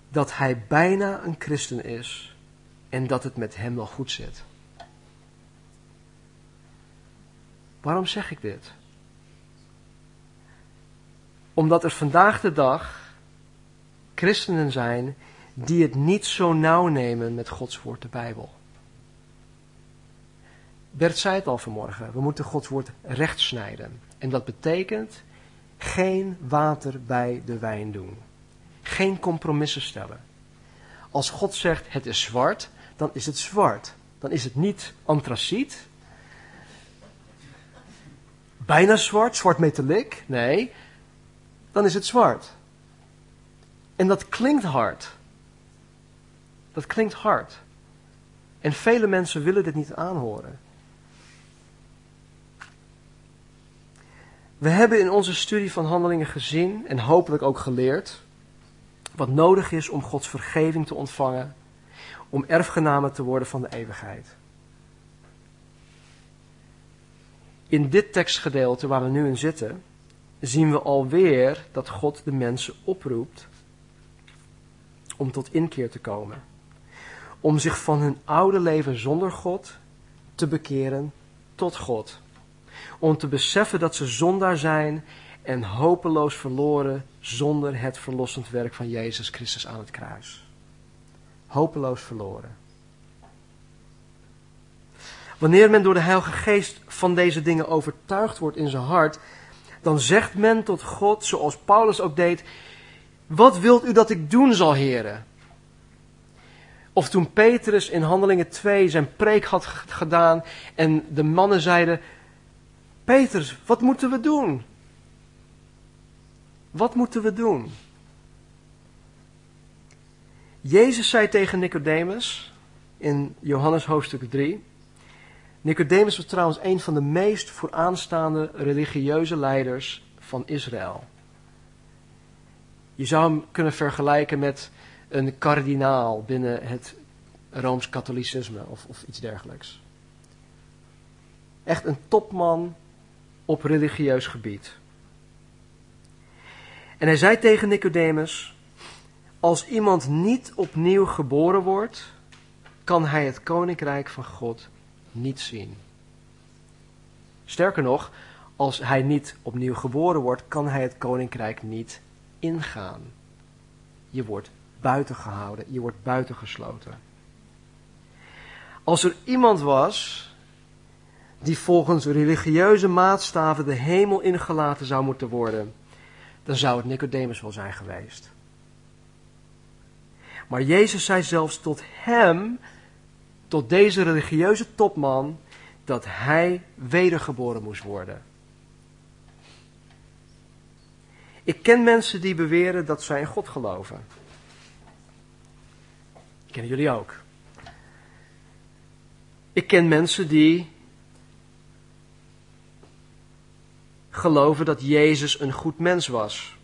[0.08, 2.36] dat hij bijna een christen is
[2.88, 4.44] en dat het met hem wel goed zit.
[7.80, 8.72] Waarom zeg ik dit?
[11.54, 13.02] Omdat er vandaag de dag
[14.24, 15.16] christenen zijn
[15.54, 18.52] die het niet zo nauw nemen met Gods woord, de Bijbel.
[20.90, 24.00] Bert zei het al vanmorgen, we moeten Gods woord recht snijden.
[24.18, 25.22] En dat betekent
[25.78, 28.16] geen water bij de wijn doen.
[28.82, 30.20] Geen compromissen stellen.
[31.10, 33.94] Als God zegt het is zwart, dan is het zwart.
[34.18, 35.86] Dan is het niet antraciet.
[38.56, 40.24] Bijna zwart, zwart metalik.
[40.26, 40.72] Nee,
[41.72, 42.52] dan is het zwart.
[43.96, 45.10] En dat klinkt hard.
[46.72, 47.58] Dat klinkt hard.
[48.60, 50.58] En vele mensen willen dit niet aanhoren.
[54.58, 58.22] We hebben in onze studie van handelingen gezien en hopelijk ook geleerd
[59.14, 61.54] wat nodig is om Gods vergeving te ontvangen,
[62.28, 64.36] om erfgenamen te worden van de eeuwigheid.
[67.68, 69.82] In dit tekstgedeelte waar we nu in zitten,
[70.40, 73.46] zien we alweer dat God de mensen oproept
[75.16, 76.42] om tot inkeer te komen.
[77.40, 79.76] Om zich van hun oude leven zonder God
[80.34, 81.12] te bekeren
[81.54, 82.20] tot God.
[82.98, 85.04] Om te beseffen dat ze zondaar zijn
[85.42, 90.44] en hopeloos verloren zonder het verlossend werk van Jezus Christus aan het kruis.
[91.46, 92.56] Hopeloos verloren.
[95.38, 99.18] Wanneer men door de Heilige Geest van deze dingen overtuigd wordt in zijn hart,
[99.82, 102.44] dan zegt men tot God, zoals Paulus ook deed,
[103.26, 105.26] wat wilt u dat ik doen zal, heren?
[106.92, 112.00] Of toen Petrus in Handelingen 2 zijn preek had gedaan en de mannen zeiden,
[113.04, 114.62] Petrus, wat moeten we doen?
[116.70, 117.70] Wat moeten we doen?
[120.60, 122.52] Jezus zei tegen Nicodemus
[122.96, 124.64] in Johannes hoofdstuk 3.
[125.60, 131.04] Nicodemus was trouwens een van de meest vooraanstaande religieuze leiders van Israël.
[132.94, 134.70] Je zou hem kunnen vergelijken met
[135.08, 136.94] een kardinaal binnen het
[137.50, 139.82] Rooms-Katholicisme of, of iets dergelijks.
[141.64, 142.74] Echt een topman
[143.44, 144.76] op religieus gebied.
[146.98, 148.56] En hij zei tegen Nicodemus:
[149.40, 152.12] Als iemand niet opnieuw geboren wordt,
[152.84, 154.68] kan hij het koninkrijk van God
[155.12, 155.76] niet zien.
[157.44, 158.10] Sterker nog,
[158.56, 162.00] als hij niet opnieuw geboren wordt, kan hij het koninkrijk niet
[162.44, 163.00] ingaan.
[164.10, 166.98] Je wordt buiten gehouden, je wordt buitengesloten.
[168.84, 170.28] Als er iemand was
[171.38, 175.72] die volgens religieuze maatstaven de hemel ingelaten zou moeten worden,
[176.44, 178.30] dan zou het Nicodemus wel zijn geweest.
[180.48, 182.58] Maar Jezus zei zelfs tot hem,
[183.48, 185.38] tot deze religieuze topman,
[185.84, 188.22] dat hij wedergeboren moest worden.
[191.44, 194.04] Ik ken mensen die beweren dat zij in God geloven.
[196.46, 197.22] Ik ken jullie ook.
[199.52, 200.70] Ik ken mensen die
[204.10, 206.56] geloven dat Jezus een goed mens was.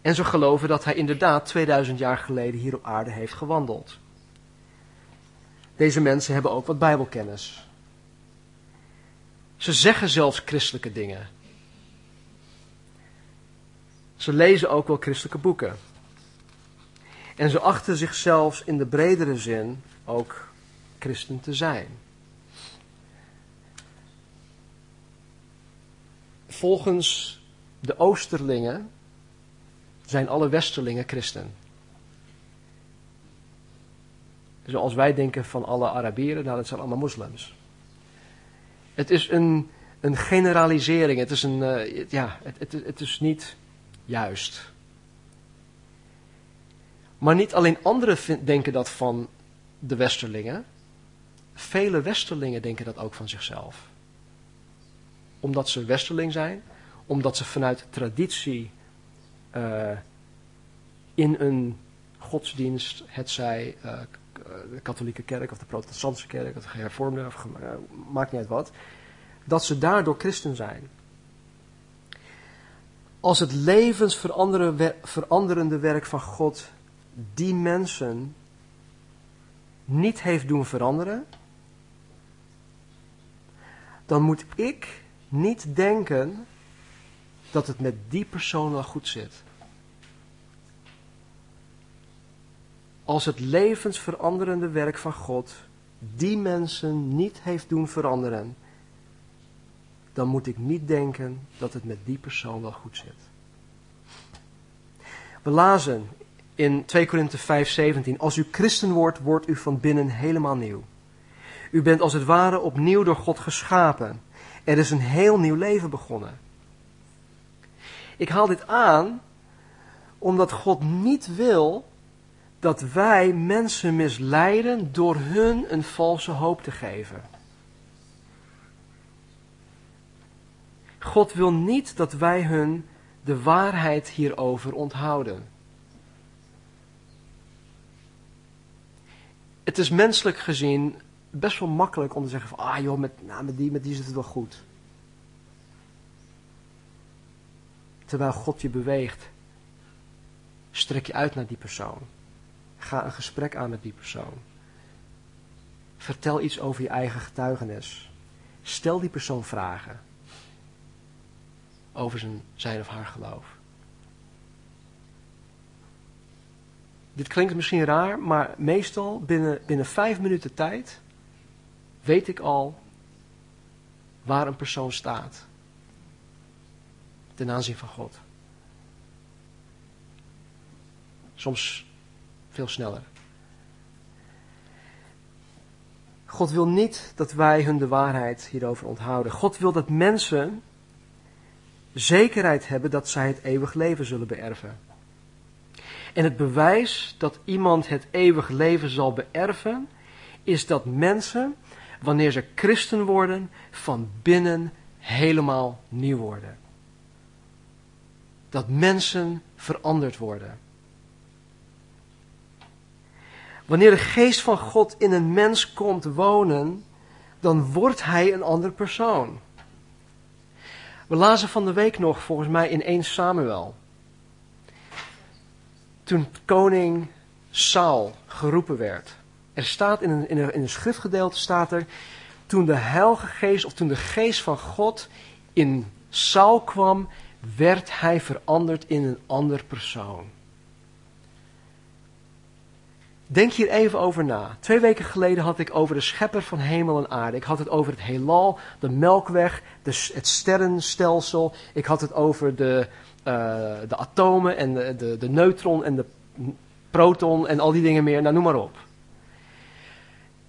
[0.00, 3.98] En ze geloven dat hij inderdaad 2000 jaar geleden hier op aarde heeft gewandeld.
[5.76, 7.66] Deze mensen hebben ook wat Bijbelkennis.
[9.56, 11.28] Ze zeggen zelfs christelijke dingen.
[14.22, 15.76] Ze lezen ook wel christelijke boeken.
[17.36, 20.48] En ze achten zichzelf in de bredere zin ook
[20.98, 21.86] christen te zijn.
[26.46, 27.40] Volgens
[27.80, 28.90] de Oosterlingen
[30.06, 31.54] zijn alle Westerlingen christen.
[34.66, 37.54] Zoals wij denken van alle Arabieren, nou dat zijn allemaal moslims.
[38.94, 39.70] Het is een,
[40.00, 43.56] een generalisering, het is, een, uh, ja, het, het, het is niet
[44.04, 44.72] juist.
[47.18, 49.28] Maar niet alleen anderen denken dat van
[49.78, 50.64] de Westerlingen,
[51.54, 53.88] vele Westerlingen denken dat ook van zichzelf.
[55.40, 56.62] Omdat ze Westerling zijn,
[57.06, 58.70] omdat ze vanuit traditie
[59.56, 59.90] uh,
[61.14, 61.78] in een
[62.18, 64.00] godsdienst, het zij uh,
[64.70, 67.46] de katholieke kerk of de protestantse kerk of de of,
[68.10, 68.70] maakt niet uit wat,
[69.44, 70.88] dat ze door christen zijn.
[73.22, 76.70] Als het levensveranderende werk van God
[77.34, 78.34] die mensen
[79.84, 81.26] niet heeft doen veranderen,
[84.06, 86.46] dan moet ik niet denken
[87.50, 89.42] dat het met die persoon wel goed zit.
[93.04, 95.54] Als het levensveranderende werk van God
[95.98, 98.56] die mensen niet heeft doen veranderen,
[100.12, 103.30] dan moet ik niet denken dat het met die persoon wel goed zit.
[105.42, 106.08] We lazen
[106.54, 110.82] in 2 Korinthe 5:17, als u christen wordt, wordt u van binnen helemaal nieuw.
[111.70, 114.20] U bent als het ware opnieuw door God geschapen.
[114.64, 116.38] Er is een heel nieuw leven begonnen.
[118.16, 119.20] Ik haal dit aan
[120.18, 121.90] omdat God niet wil
[122.60, 127.22] dat wij mensen misleiden door hun een valse hoop te geven.
[131.02, 132.86] God wil niet dat wij hun
[133.24, 135.48] de waarheid hierover onthouden.
[139.64, 141.00] Het is menselijk gezien
[141.30, 143.94] best wel makkelijk om te zeggen van, ah joh, met, nou, met, die, met die
[143.94, 144.62] zit het wel goed.
[148.04, 149.28] Terwijl God je beweegt,
[150.70, 151.98] strek je uit naar die persoon.
[152.78, 154.32] Ga een gesprek aan met die persoon.
[155.96, 158.10] Vertel iets over je eigen getuigenis.
[158.62, 160.10] Stel die persoon vragen
[161.92, 163.56] over zijn, zijn of haar geloof.
[167.14, 171.00] Dit klinkt misschien raar, maar meestal binnen, binnen vijf minuten tijd
[172.02, 172.78] weet ik al
[174.22, 175.46] waar een persoon staat
[177.34, 178.18] ten aanzien van God.
[181.34, 181.86] Soms
[182.50, 183.02] veel sneller.
[186.24, 189.32] God wil niet dat wij hun de waarheid hierover onthouden.
[189.32, 190.62] God wil dat mensen
[191.94, 194.78] zekerheid hebben dat zij het eeuwig leven zullen beërven.
[196.12, 199.88] En het bewijs dat iemand het eeuwig leven zal beërven,
[200.42, 201.54] is dat mensen,
[202.00, 206.58] wanneer ze christen worden, van binnen helemaal nieuw worden.
[208.48, 210.58] Dat mensen veranderd worden.
[213.66, 216.84] Wanneer de geest van God in een mens komt wonen,
[217.40, 219.40] dan wordt hij een ander persoon.
[221.12, 223.74] We lazen van de week nog, volgens mij, in 1 Samuel.
[226.02, 227.06] Toen koning
[227.50, 229.16] Saul geroepen werd.
[229.54, 231.86] Er staat in een, in een, in een schriftgedeelte, staat er,
[232.46, 235.08] toen de heilige geest, of toen de geest van God
[235.52, 237.08] in Saul kwam,
[237.56, 240.24] werd hij veranderd in een ander persoon.
[243.32, 244.56] Denk hier even over na.
[244.60, 247.36] Twee weken geleden had ik over de schepper van hemel en aarde.
[247.36, 251.54] Ik had het over het heelal, de melkweg, het sterrenstelsel.
[251.74, 252.86] Ik had het over de,
[253.18, 253.34] uh,
[253.88, 256.04] de atomen en de, de, de neutron en de
[256.90, 258.22] proton en al die dingen meer.
[258.22, 258.76] Nou, noem maar op.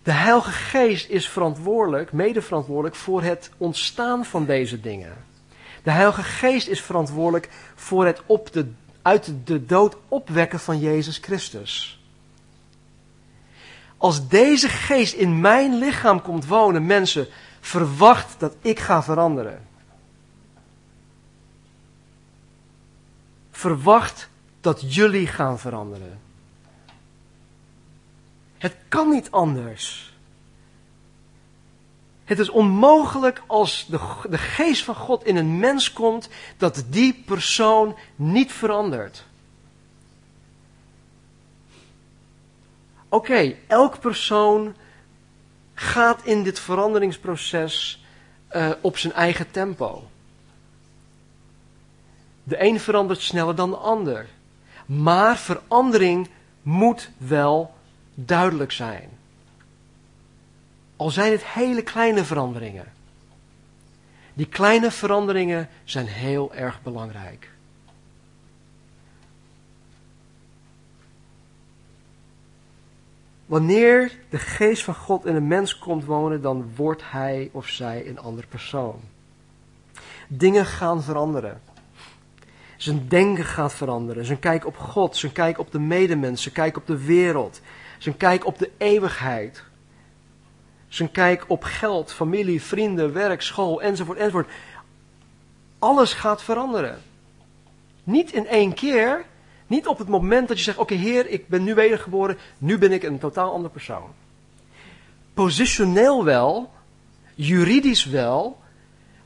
[0.03, 5.13] De Heilige Geest is verantwoordelijk, mede verantwoordelijk voor het ontstaan van deze dingen.
[5.83, 8.71] De Heilige Geest is verantwoordelijk voor het op de,
[9.01, 12.02] uit de dood opwekken van Jezus Christus.
[14.03, 17.27] Als deze geest in mijn lichaam komt wonen, mensen,
[17.59, 19.67] verwacht dat ik ga veranderen.
[23.51, 24.29] Verwacht
[24.61, 26.19] dat jullie gaan veranderen.
[28.57, 30.13] Het kan niet anders.
[32.23, 33.99] Het is onmogelijk als de,
[34.29, 39.25] de geest van God in een mens komt, dat die persoon niet verandert.
[43.13, 44.75] Oké, elk persoon
[45.73, 48.03] gaat in dit veranderingsproces
[48.51, 50.07] uh, op zijn eigen tempo.
[52.43, 54.27] De een verandert sneller dan de ander.
[54.85, 56.29] Maar verandering
[56.61, 57.73] moet wel
[58.13, 59.09] duidelijk zijn.
[60.95, 62.93] Al zijn het hele kleine veranderingen.
[64.33, 67.52] Die kleine veranderingen zijn heel erg belangrijk.
[73.45, 78.07] Wanneer de geest van God in een mens komt wonen, dan wordt hij of zij
[78.07, 78.99] een ander persoon.
[80.27, 81.61] Dingen gaan veranderen.
[82.77, 84.25] Zijn denken gaat veranderen.
[84.25, 87.61] Zijn kijk op God, zijn kijk op de medemens, zijn kijk op de wereld,
[87.97, 89.63] zijn kijk op de eeuwigheid.
[90.87, 94.49] Zijn kijk op geld, familie, vrienden, werk, school, enzovoort, enzovoort.
[95.79, 97.01] Alles gaat veranderen.
[98.03, 99.25] Niet in één keer,
[99.67, 102.91] Niet op het moment dat je zegt: Oké, Heer, ik ben nu wedergeboren, nu ben
[102.91, 104.13] ik een totaal andere persoon.
[105.33, 106.71] Positioneel wel,
[107.35, 108.59] juridisch wel,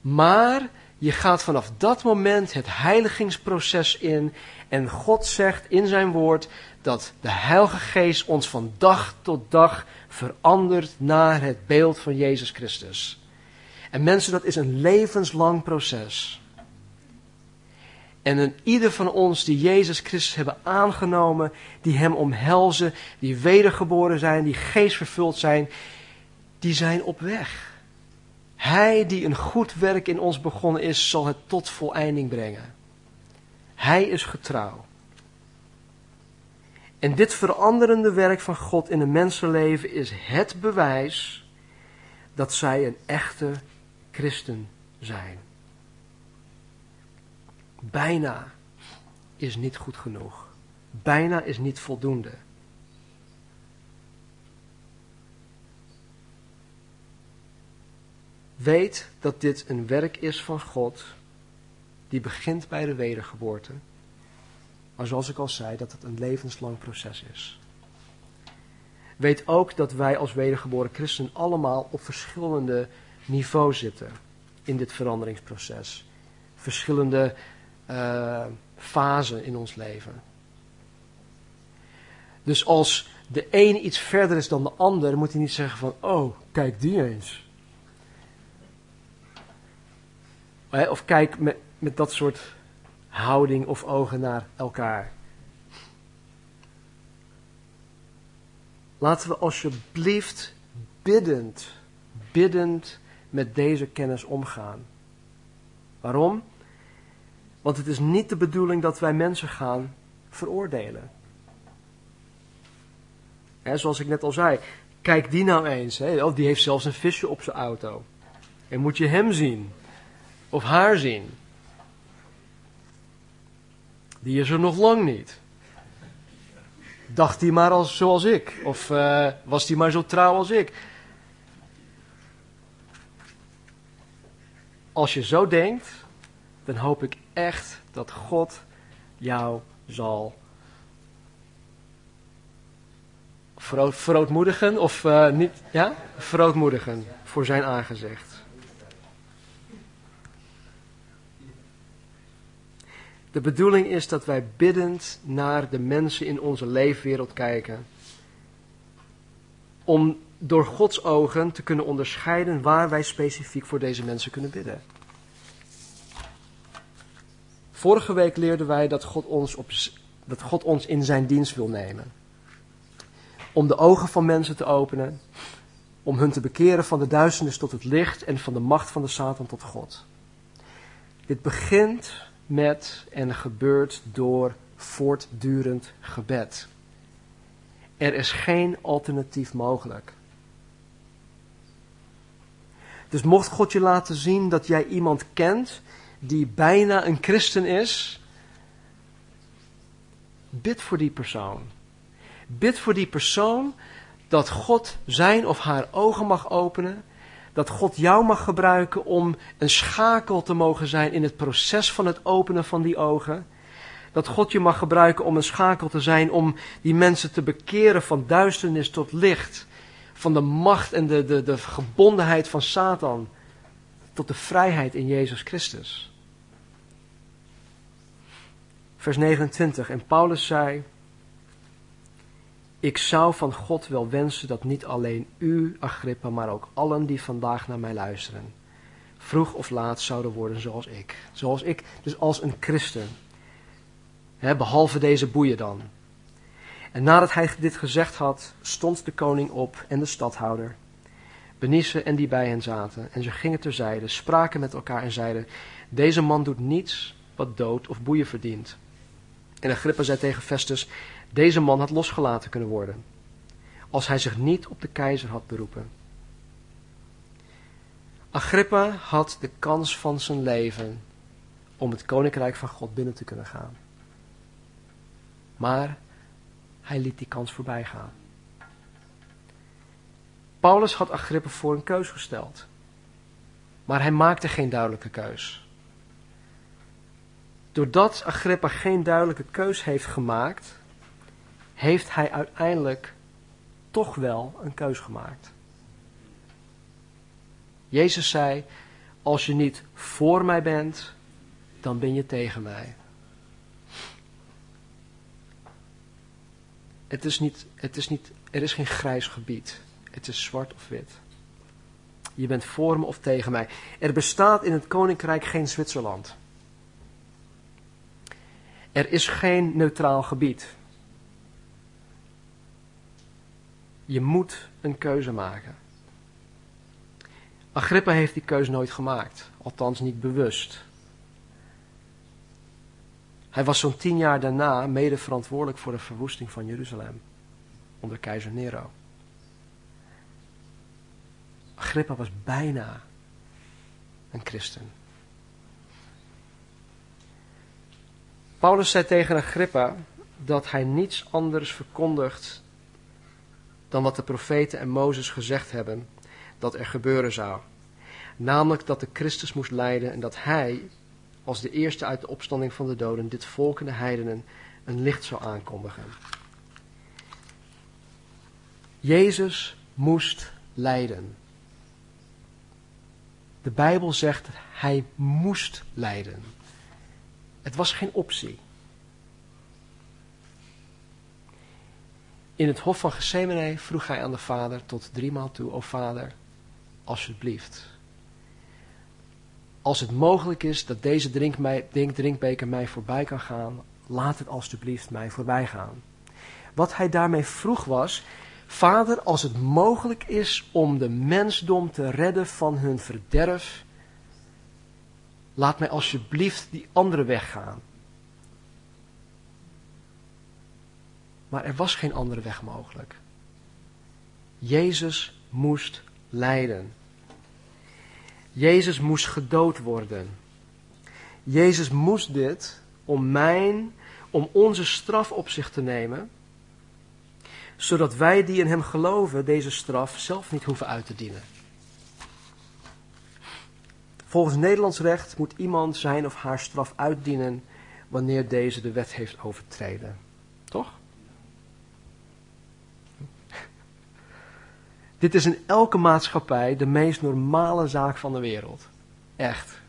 [0.01, 4.33] maar je gaat vanaf dat moment het heiligingsproces in
[4.67, 6.47] en God zegt in zijn woord
[6.81, 12.51] dat de Heilige Geest ons van dag tot dag verandert naar het beeld van Jezus
[12.51, 13.19] Christus.
[13.91, 16.41] En mensen, dat is een levenslang proces.
[18.27, 21.51] En een ieder van ons die Jezus Christus hebben aangenomen,
[21.81, 25.69] die Hem omhelzen, die wedergeboren zijn, die geestvervuld zijn,
[26.59, 27.73] die zijn op weg.
[28.55, 32.73] Hij die een goed werk in ons begonnen is, zal het tot voleinding brengen.
[33.75, 34.85] Hij is getrouw.
[36.99, 41.47] En dit veranderende werk van God in een mensenleven is het bewijs
[42.35, 43.51] dat zij een echte
[44.11, 44.67] christen
[44.99, 45.46] zijn.
[47.91, 48.51] Bijna
[49.35, 50.47] is niet goed genoeg.
[50.91, 52.31] Bijna is niet voldoende.
[58.55, 61.05] Weet dat dit een werk is van God,
[62.07, 63.71] die begint bij de wedergeboorte.
[64.95, 67.59] Maar zoals ik al zei, dat het een levenslang proces is.
[69.17, 72.87] Weet ook dat wij als wedergeboren christen allemaal op verschillende
[73.25, 74.11] niveaus zitten
[74.63, 76.05] in dit veranderingsproces.
[76.55, 77.35] Verschillende
[77.89, 78.45] uh,
[78.77, 80.21] fasen in ons leven.
[82.43, 85.95] Dus als de een iets verder is dan de ander, moet hij niet zeggen van,
[85.99, 87.45] oh, kijk die eens.
[90.69, 92.55] Of kijk met, met dat soort
[93.07, 95.11] houding of ogen naar elkaar.
[98.97, 100.53] Laten we alsjeblieft
[101.01, 101.71] biddend,
[102.31, 104.85] biddend met deze kennis omgaan.
[106.01, 106.43] Waarom?
[107.67, 109.95] Want het is niet de bedoeling dat wij mensen gaan
[110.29, 111.11] veroordelen.
[113.73, 114.59] zoals ik net al zei,
[115.01, 116.01] kijk die nou eens.
[116.01, 118.03] oh, die heeft zelfs een visje op zijn auto.
[118.67, 119.71] En moet je hem zien?
[120.49, 121.29] Of haar zien?
[124.19, 125.39] Die is er nog lang niet.
[127.07, 128.61] Dacht hij maar als, zoals ik?
[128.63, 130.73] Of uh, was hij maar zo trouw als ik?
[134.93, 135.87] Als je zo denkt,
[136.65, 138.61] dan hoop ik echt dat God
[139.17, 140.35] jou zal
[143.89, 148.43] verootmoedigen of uh, niet, ja, verootmoedigen voor zijn aangezicht.
[153.31, 157.85] De bedoeling is dat wij biddend naar de mensen in onze leefwereld kijken.
[159.83, 164.81] Om door Gods ogen te kunnen onderscheiden waar wij specifiek voor deze mensen kunnen bidden.
[167.77, 169.69] Vorige week leerden wij dat God ons, op,
[170.25, 172.11] dat God ons in zijn dienst wil nemen.
[173.53, 175.21] Om de ogen van mensen te openen.
[176.03, 179.01] Om hun te bekeren van de duisternis tot het licht en van de macht van
[179.01, 180.05] de Satan tot God.
[181.25, 182.13] Dit begint
[182.45, 186.67] met en gebeurt door voortdurend gebed.
[187.97, 190.13] Er is geen alternatief mogelijk.
[193.09, 195.81] Dus mocht God je laten zien dat jij iemand kent
[196.19, 198.21] die bijna een christen is,
[200.49, 201.61] bid voor die persoon.
[202.47, 203.73] Bid voor die persoon
[204.27, 207.03] dat God zijn of haar ogen mag openen,
[207.53, 212.05] dat God jou mag gebruiken om een schakel te mogen zijn in het proces van
[212.05, 213.47] het openen van die ogen.
[214.11, 218.01] Dat God je mag gebruiken om een schakel te zijn om die mensen te bekeren
[218.01, 219.67] van duisternis tot licht.
[220.13, 223.27] Van de macht en de, de, de gebondenheid van Satan
[224.17, 226.11] tot de vrijheid in Jezus Christus.
[228.97, 229.89] Vers 29.
[229.89, 230.83] En Paulus zei:
[232.79, 237.21] Ik zou van God wel wensen dat niet alleen u, Agrippa, maar ook allen die
[237.21, 238.53] vandaag naar mij luisteren,
[239.17, 241.15] vroeg of laat zouden worden zoals ik.
[241.31, 243.07] Zoals ik, dus als een christen.
[244.39, 245.81] behalve deze boeien dan.
[246.91, 250.75] En nadat hij dit gezegd had, stond de koning op en de stadhouder,
[251.59, 253.11] Benice en die bij hen zaten.
[253.11, 255.47] En ze gingen terzijde, spraken met elkaar en zeiden:
[255.89, 258.77] Deze man doet niets wat dood of boeien verdient.
[259.59, 260.87] En Agrippa zei tegen Festus,
[261.33, 263.03] deze man had losgelaten kunnen worden,
[263.89, 265.89] als hij zich niet op de keizer had beroepen.
[268.31, 271.01] Agrippa had de kans van zijn leven
[271.77, 273.77] om het koninkrijk van God binnen te kunnen gaan.
[275.57, 275.97] Maar
[276.81, 278.11] hij liet die kans voorbij gaan.
[280.67, 282.65] Paulus had Agrippa voor een keus gesteld,
[283.85, 285.67] maar hij maakte geen duidelijke keus.
[287.71, 290.79] Doordat Agrippa geen duidelijke keus heeft gemaakt,
[291.73, 293.13] heeft hij uiteindelijk
[293.91, 295.51] toch wel een keus gemaakt.
[297.89, 298.63] Jezus zei:
[299.21, 301.13] Als je niet voor mij bent,
[301.79, 302.95] dan ben je tegen mij.
[307.07, 309.85] Het is niet, het is niet, er is geen grijs gebied.
[310.17, 311.11] Het is zwart of wit.
[312.35, 313.67] Je bent voor me of tegen mij.
[313.99, 316.35] Er bestaat in het koninkrijk geen Zwitserland.
[318.91, 320.75] Er is geen neutraal gebied.
[324.05, 325.75] Je moet een keuze maken.
[327.71, 330.83] Agrippa heeft die keuze nooit gemaakt, althans niet bewust.
[333.49, 337.21] Hij was zo'n tien jaar daarna mede verantwoordelijk voor de verwoesting van Jeruzalem
[337.99, 338.91] onder keizer Nero.
[341.77, 343.01] Agrippa was bijna
[344.31, 344.91] een christen.
[348.59, 349.95] Paulus zei tegen Agrippa
[350.45, 352.63] dat hij niets anders verkondigt
[353.89, 356.07] dan wat de profeten en Mozes gezegd hebben
[356.59, 357.59] dat er gebeuren zou.
[358.35, 360.89] Namelijk dat de Christus moest lijden en dat hij,
[361.43, 364.43] als de eerste uit de opstanding van de doden, dit volk en de heidenen
[364.85, 366.03] een licht zou aankondigen.
[368.99, 371.35] Jezus moest lijden.
[373.67, 376.43] De Bijbel zegt dat hij moest lijden.
[377.61, 378.59] Het was geen optie.
[382.55, 386.33] In het hof van Gethsemane vroeg hij aan de vader tot driemaal toe, o vader,
[387.03, 387.85] alsjeblieft.
[389.81, 391.29] Als het mogelijk is dat deze
[392.13, 396.03] drinkbeker mij voorbij kan gaan, laat het alsjeblieft mij voorbij gaan.
[396.73, 398.23] Wat hij daarmee vroeg was,
[398.67, 403.85] Vader, als het mogelijk is om de mensdom te redden van hun verderf,
[405.53, 407.81] laat mij alsjeblieft die andere weg gaan.
[411.49, 413.15] Maar er was geen andere weg mogelijk.
[414.59, 416.93] Jezus moest lijden.
[418.51, 420.29] Jezus moest gedood worden.
[421.43, 423.93] Jezus moest dit om mijn,
[424.29, 426.29] om onze straf op zich te nemen,
[427.77, 431.41] zodat wij die in Hem geloven deze straf zelf niet hoeven uit te dienen.
[434.25, 437.63] Volgens Nederlands recht moet iemand zijn of haar straf uitdienen
[438.07, 440.17] wanneer deze de wet heeft overtreden.
[440.63, 440.91] Toch?
[445.19, 448.87] Dit is in elke maatschappij de meest normale zaak van de wereld.
[449.35, 449.79] Echt.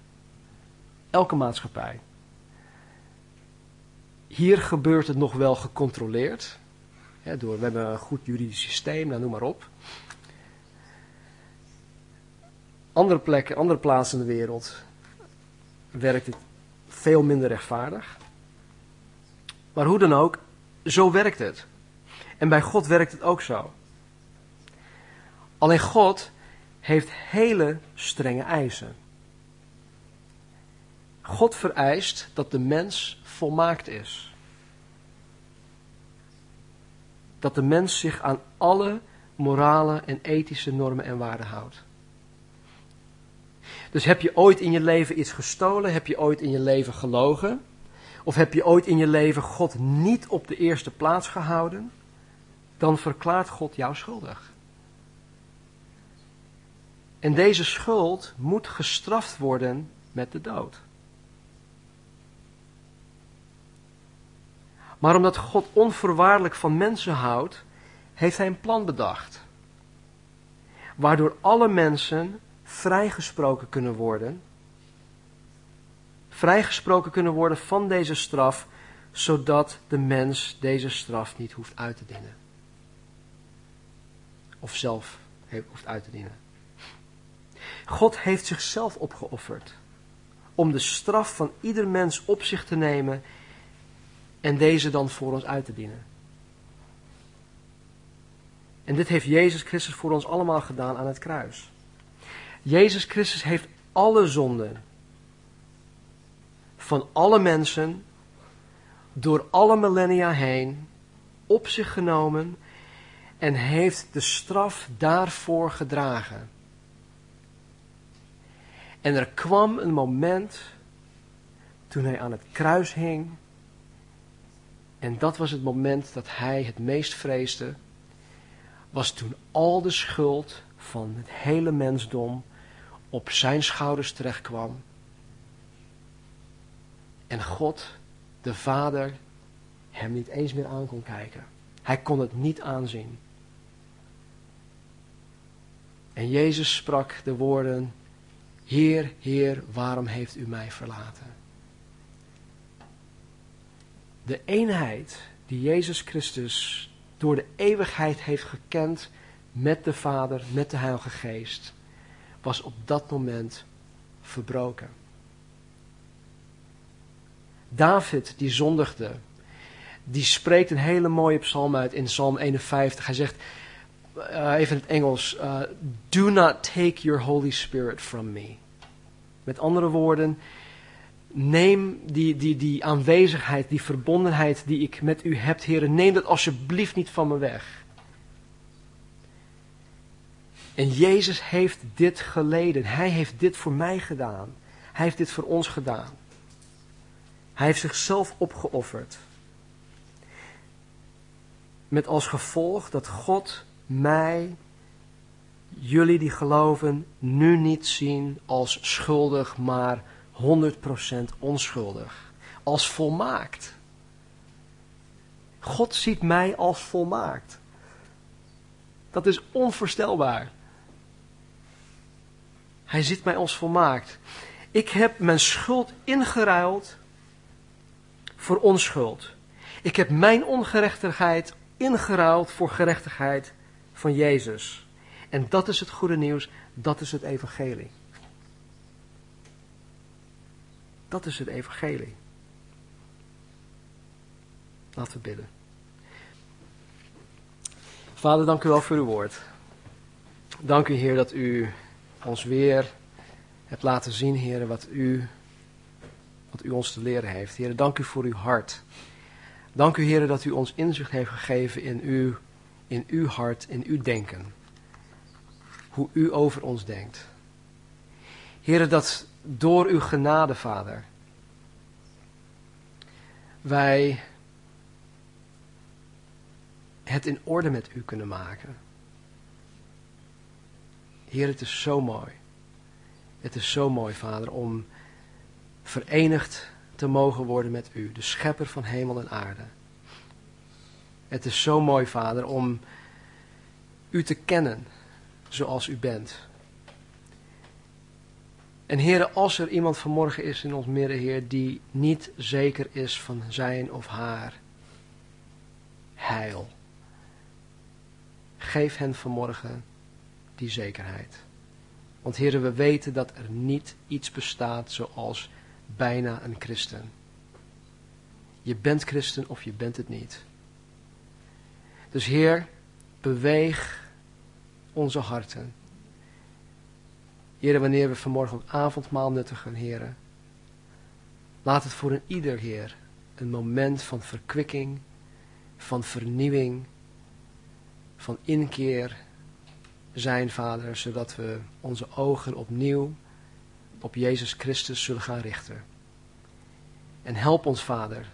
[1.10, 2.00] Elke maatschappij.
[4.26, 6.58] Hier gebeurt het nog wel gecontroleerd.
[7.36, 9.68] Door, we hebben een goed juridisch systeem, nou, noem maar op.
[12.92, 14.76] Andere plekken, andere plaatsen in de wereld
[15.90, 16.36] werkt het
[16.88, 18.16] veel minder rechtvaardig.
[19.72, 20.38] Maar hoe dan ook,
[20.84, 21.66] zo werkt het.
[22.38, 23.72] En bij God werkt het ook zo.
[25.58, 26.30] Alleen God
[26.80, 28.96] heeft hele strenge eisen.
[31.20, 34.34] God vereist dat de mens volmaakt is.
[37.38, 39.00] Dat de mens zich aan alle
[39.36, 41.84] morale en ethische normen en waarden houdt.
[43.90, 45.92] Dus heb je ooit in je leven iets gestolen?
[45.92, 47.60] Heb je ooit in je leven gelogen?
[48.24, 51.92] Of heb je ooit in je leven God niet op de eerste plaats gehouden?
[52.76, 54.52] Dan verklaart God jou schuldig.
[57.18, 60.80] En deze schuld moet gestraft worden met de dood.
[64.98, 67.64] Maar omdat God onvoorwaardelijk van mensen houdt,
[68.14, 69.42] heeft hij een plan bedacht.
[70.96, 74.42] Waardoor alle mensen vrijgesproken kunnen worden.
[76.28, 78.66] Vrijgesproken kunnen worden van deze straf,
[79.10, 82.36] zodat de mens deze straf niet hoeft uit te dienen.
[84.58, 85.18] Of zelf
[85.68, 86.36] hoeft uit te dienen.
[87.84, 89.74] God heeft zichzelf opgeofferd
[90.54, 93.22] om de straf van ieder mens op zich te nemen
[94.40, 96.06] en deze dan voor ons uit te dienen.
[98.84, 101.70] En dit heeft Jezus Christus voor ons allemaal gedaan aan het kruis.
[102.62, 104.82] Jezus Christus heeft alle zonden
[106.76, 108.04] van alle mensen
[109.12, 110.88] door alle millennia heen
[111.46, 112.56] op zich genomen
[113.38, 116.48] en heeft de straf daarvoor gedragen.
[119.00, 120.60] En er kwam een moment
[121.88, 123.30] toen hij aan het kruis hing.
[124.98, 127.74] En dat was het moment dat hij het meest vreesde.
[128.90, 132.44] Was toen al de schuld van het hele mensdom
[133.10, 134.82] op zijn schouders terechtkwam.
[137.26, 137.94] En God,
[138.40, 139.12] de Vader,
[139.90, 141.44] hem niet eens meer aan kon kijken.
[141.82, 143.18] Hij kon het niet aanzien.
[146.12, 147.92] En Jezus sprak de woorden,
[148.64, 151.37] Heer, Heer, waarom heeft u mij verlaten?
[154.28, 159.10] De eenheid die Jezus Christus door de eeuwigheid heeft gekend
[159.52, 161.74] met de Vader, met de Heilige Geest,
[162.42, 163.64] was op dat moment
[164.20, 164.88] verbroken.
[167.68, 169.10] David, die zondigde,
[170.04, 173.06] die spreekt een hele mooie psalm uit in Psalm 51.
[173.06, 173.34] Hij zegt,
[174.16, 175.60] uh, even in het Engels, uh,
[176.08, 178.54] do not take your Holy Spirit from me.
[179.44, 180.38] Met andere woorden,
[181.32, 186.24] neem die, die, die aanwezigheid, die verbondenheid die ik met u heb, heren, neem dat
[186.24, 187.84] alsjeblieft niet van me weg.
[190.74, 192.84] En Jezus heeft dit geleden.
[192.84, 194.54] Hij heeft dit voor mij gedaan.
[194.92, 196.08] Hij heeft dit voor ons gedaan.
[197.54, 199.18] Hij heeft zichzelf opgeofferd.
[201.88, 204.56] Met als gevolg dat God mij,
[205.68, 210.02] jullie die geloven, nu niet zien als schuldig, maar
[210.42, 210.44] 100%
[211.38, 212.32] onschuldig.
[212.62, 213.74] Als volmaakt.
[215.58, 217.58] God ziet mij als volmaakt.
[219.10, 220.50] Dat is onvoorstelbaar.
[222.84, 224.18] Hij ziet mij als volmaakt.
[224.70, 226.96] Ik heb mijn schuld ingeruild
[228.36, 229.30] voor onschuld.
[229.82, 233.52] Ik heb mijn ongerechtigheid ingeruild voor gerechtigheid
[233.92, 234.86] van Jezus.
[235.28, 237.90] En dat is het goede nieuws, dat is het evangelie.
[241.08, 242.14] Dat is het evangelie.
[244.94, 245.48] Laten we bidden.
[248.14, 249.40] Vader, dank u wel voor uw woord.
[250.60, 251.68] Dank u, Heer, dat u
[252.24, 252.92] ons weer
[253.66, 255.28] hebt laten zien, Heer, wat u,
[256.50, 257.56] wat u ons te leren heeft.
[257.56, 258.82] Heer, dank u voor uw hart.
[259.72, 262.34] Dank u, Heer, dat u ons inzicht heeft gegeven in uw,
[262.86, 264.52] in uw hart, in uw denken.
[265.88, 267.26] Hoe u over ons denkt.
[268.60, 271.04] Heer, dat door uw genade, Vader,
[273.60, 274.20] wij
[277.04, 278.76] het in orde met u kunnen maken.
[281.28, 282.32] Heer, het is zo mooi.
[283.40, 284.86] Het is zo mooi, Vader, om
[285.82, 289.64] verenigd te mogen worden met u, de schepper van hemel en aarde.
[291.28, 292.80] Het is zo mooi, Vader, om
[294.10, 294.86] u te kennen
[295.48, 296.47] zoals u bent.
[298.88, 303.20] En Heer, als er iemand vanmorgen is in ons midden, Heer, die niet zeker is
[303.20, 304.54] van zijn of haar
[306.14, 306.68] heil,
[308.58, 309.84] geef hen vanmorgen
[310.54, 311.36] die zekerheid.
[312.22, 315.50] Want heren, we weten dat er niet iets bestaat zoals
[315.96, 317.10] bijna een christen.
[318.62, 320.44] Je bent christen of je bent het niet.
[322.10, 322.66] Dus Heer,
[323.20, 324.10] beweeg
[324.92, 325.74] onze harten.
[327.58, 330.16] Heren, wanneer we vanmorgen ook avondmaal nuttigen, heren.
[331.62, 332.96] Laat het voor een ieder, Heer,
[333.34, 334.98] een moment van verkwikking,
[335.76, 336.84] van vernieuwing,
[338.16, 339.16] van inkeer
[340.12, 343.12] zijn, Vader, zodat we onze ogen opnieuw
[344.00, 345.84] op Jezus Christus zullen gaan richten.
[347.22, 348.26] En help ons, Vader,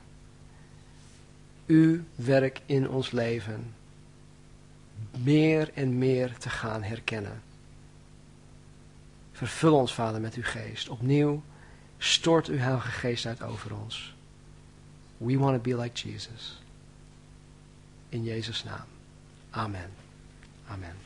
[1.67, 3.75] uw werk in ons leven
[5.23, 7.43] meer en meer te gaan herkennen.
[9.35, 10.89] Vervul ons, Vader, met uw geest.
[10.89, 11.43] Opnieuw
[11.99, 14.15] stort uw Heilige Geest uit over ons.
[15.17, 16.61] We want to be like Jesus.
[18.09, 18.87] In Jezus' naam.
[19.51, 19.91] Amen.
[20.69, 21.04] Amen.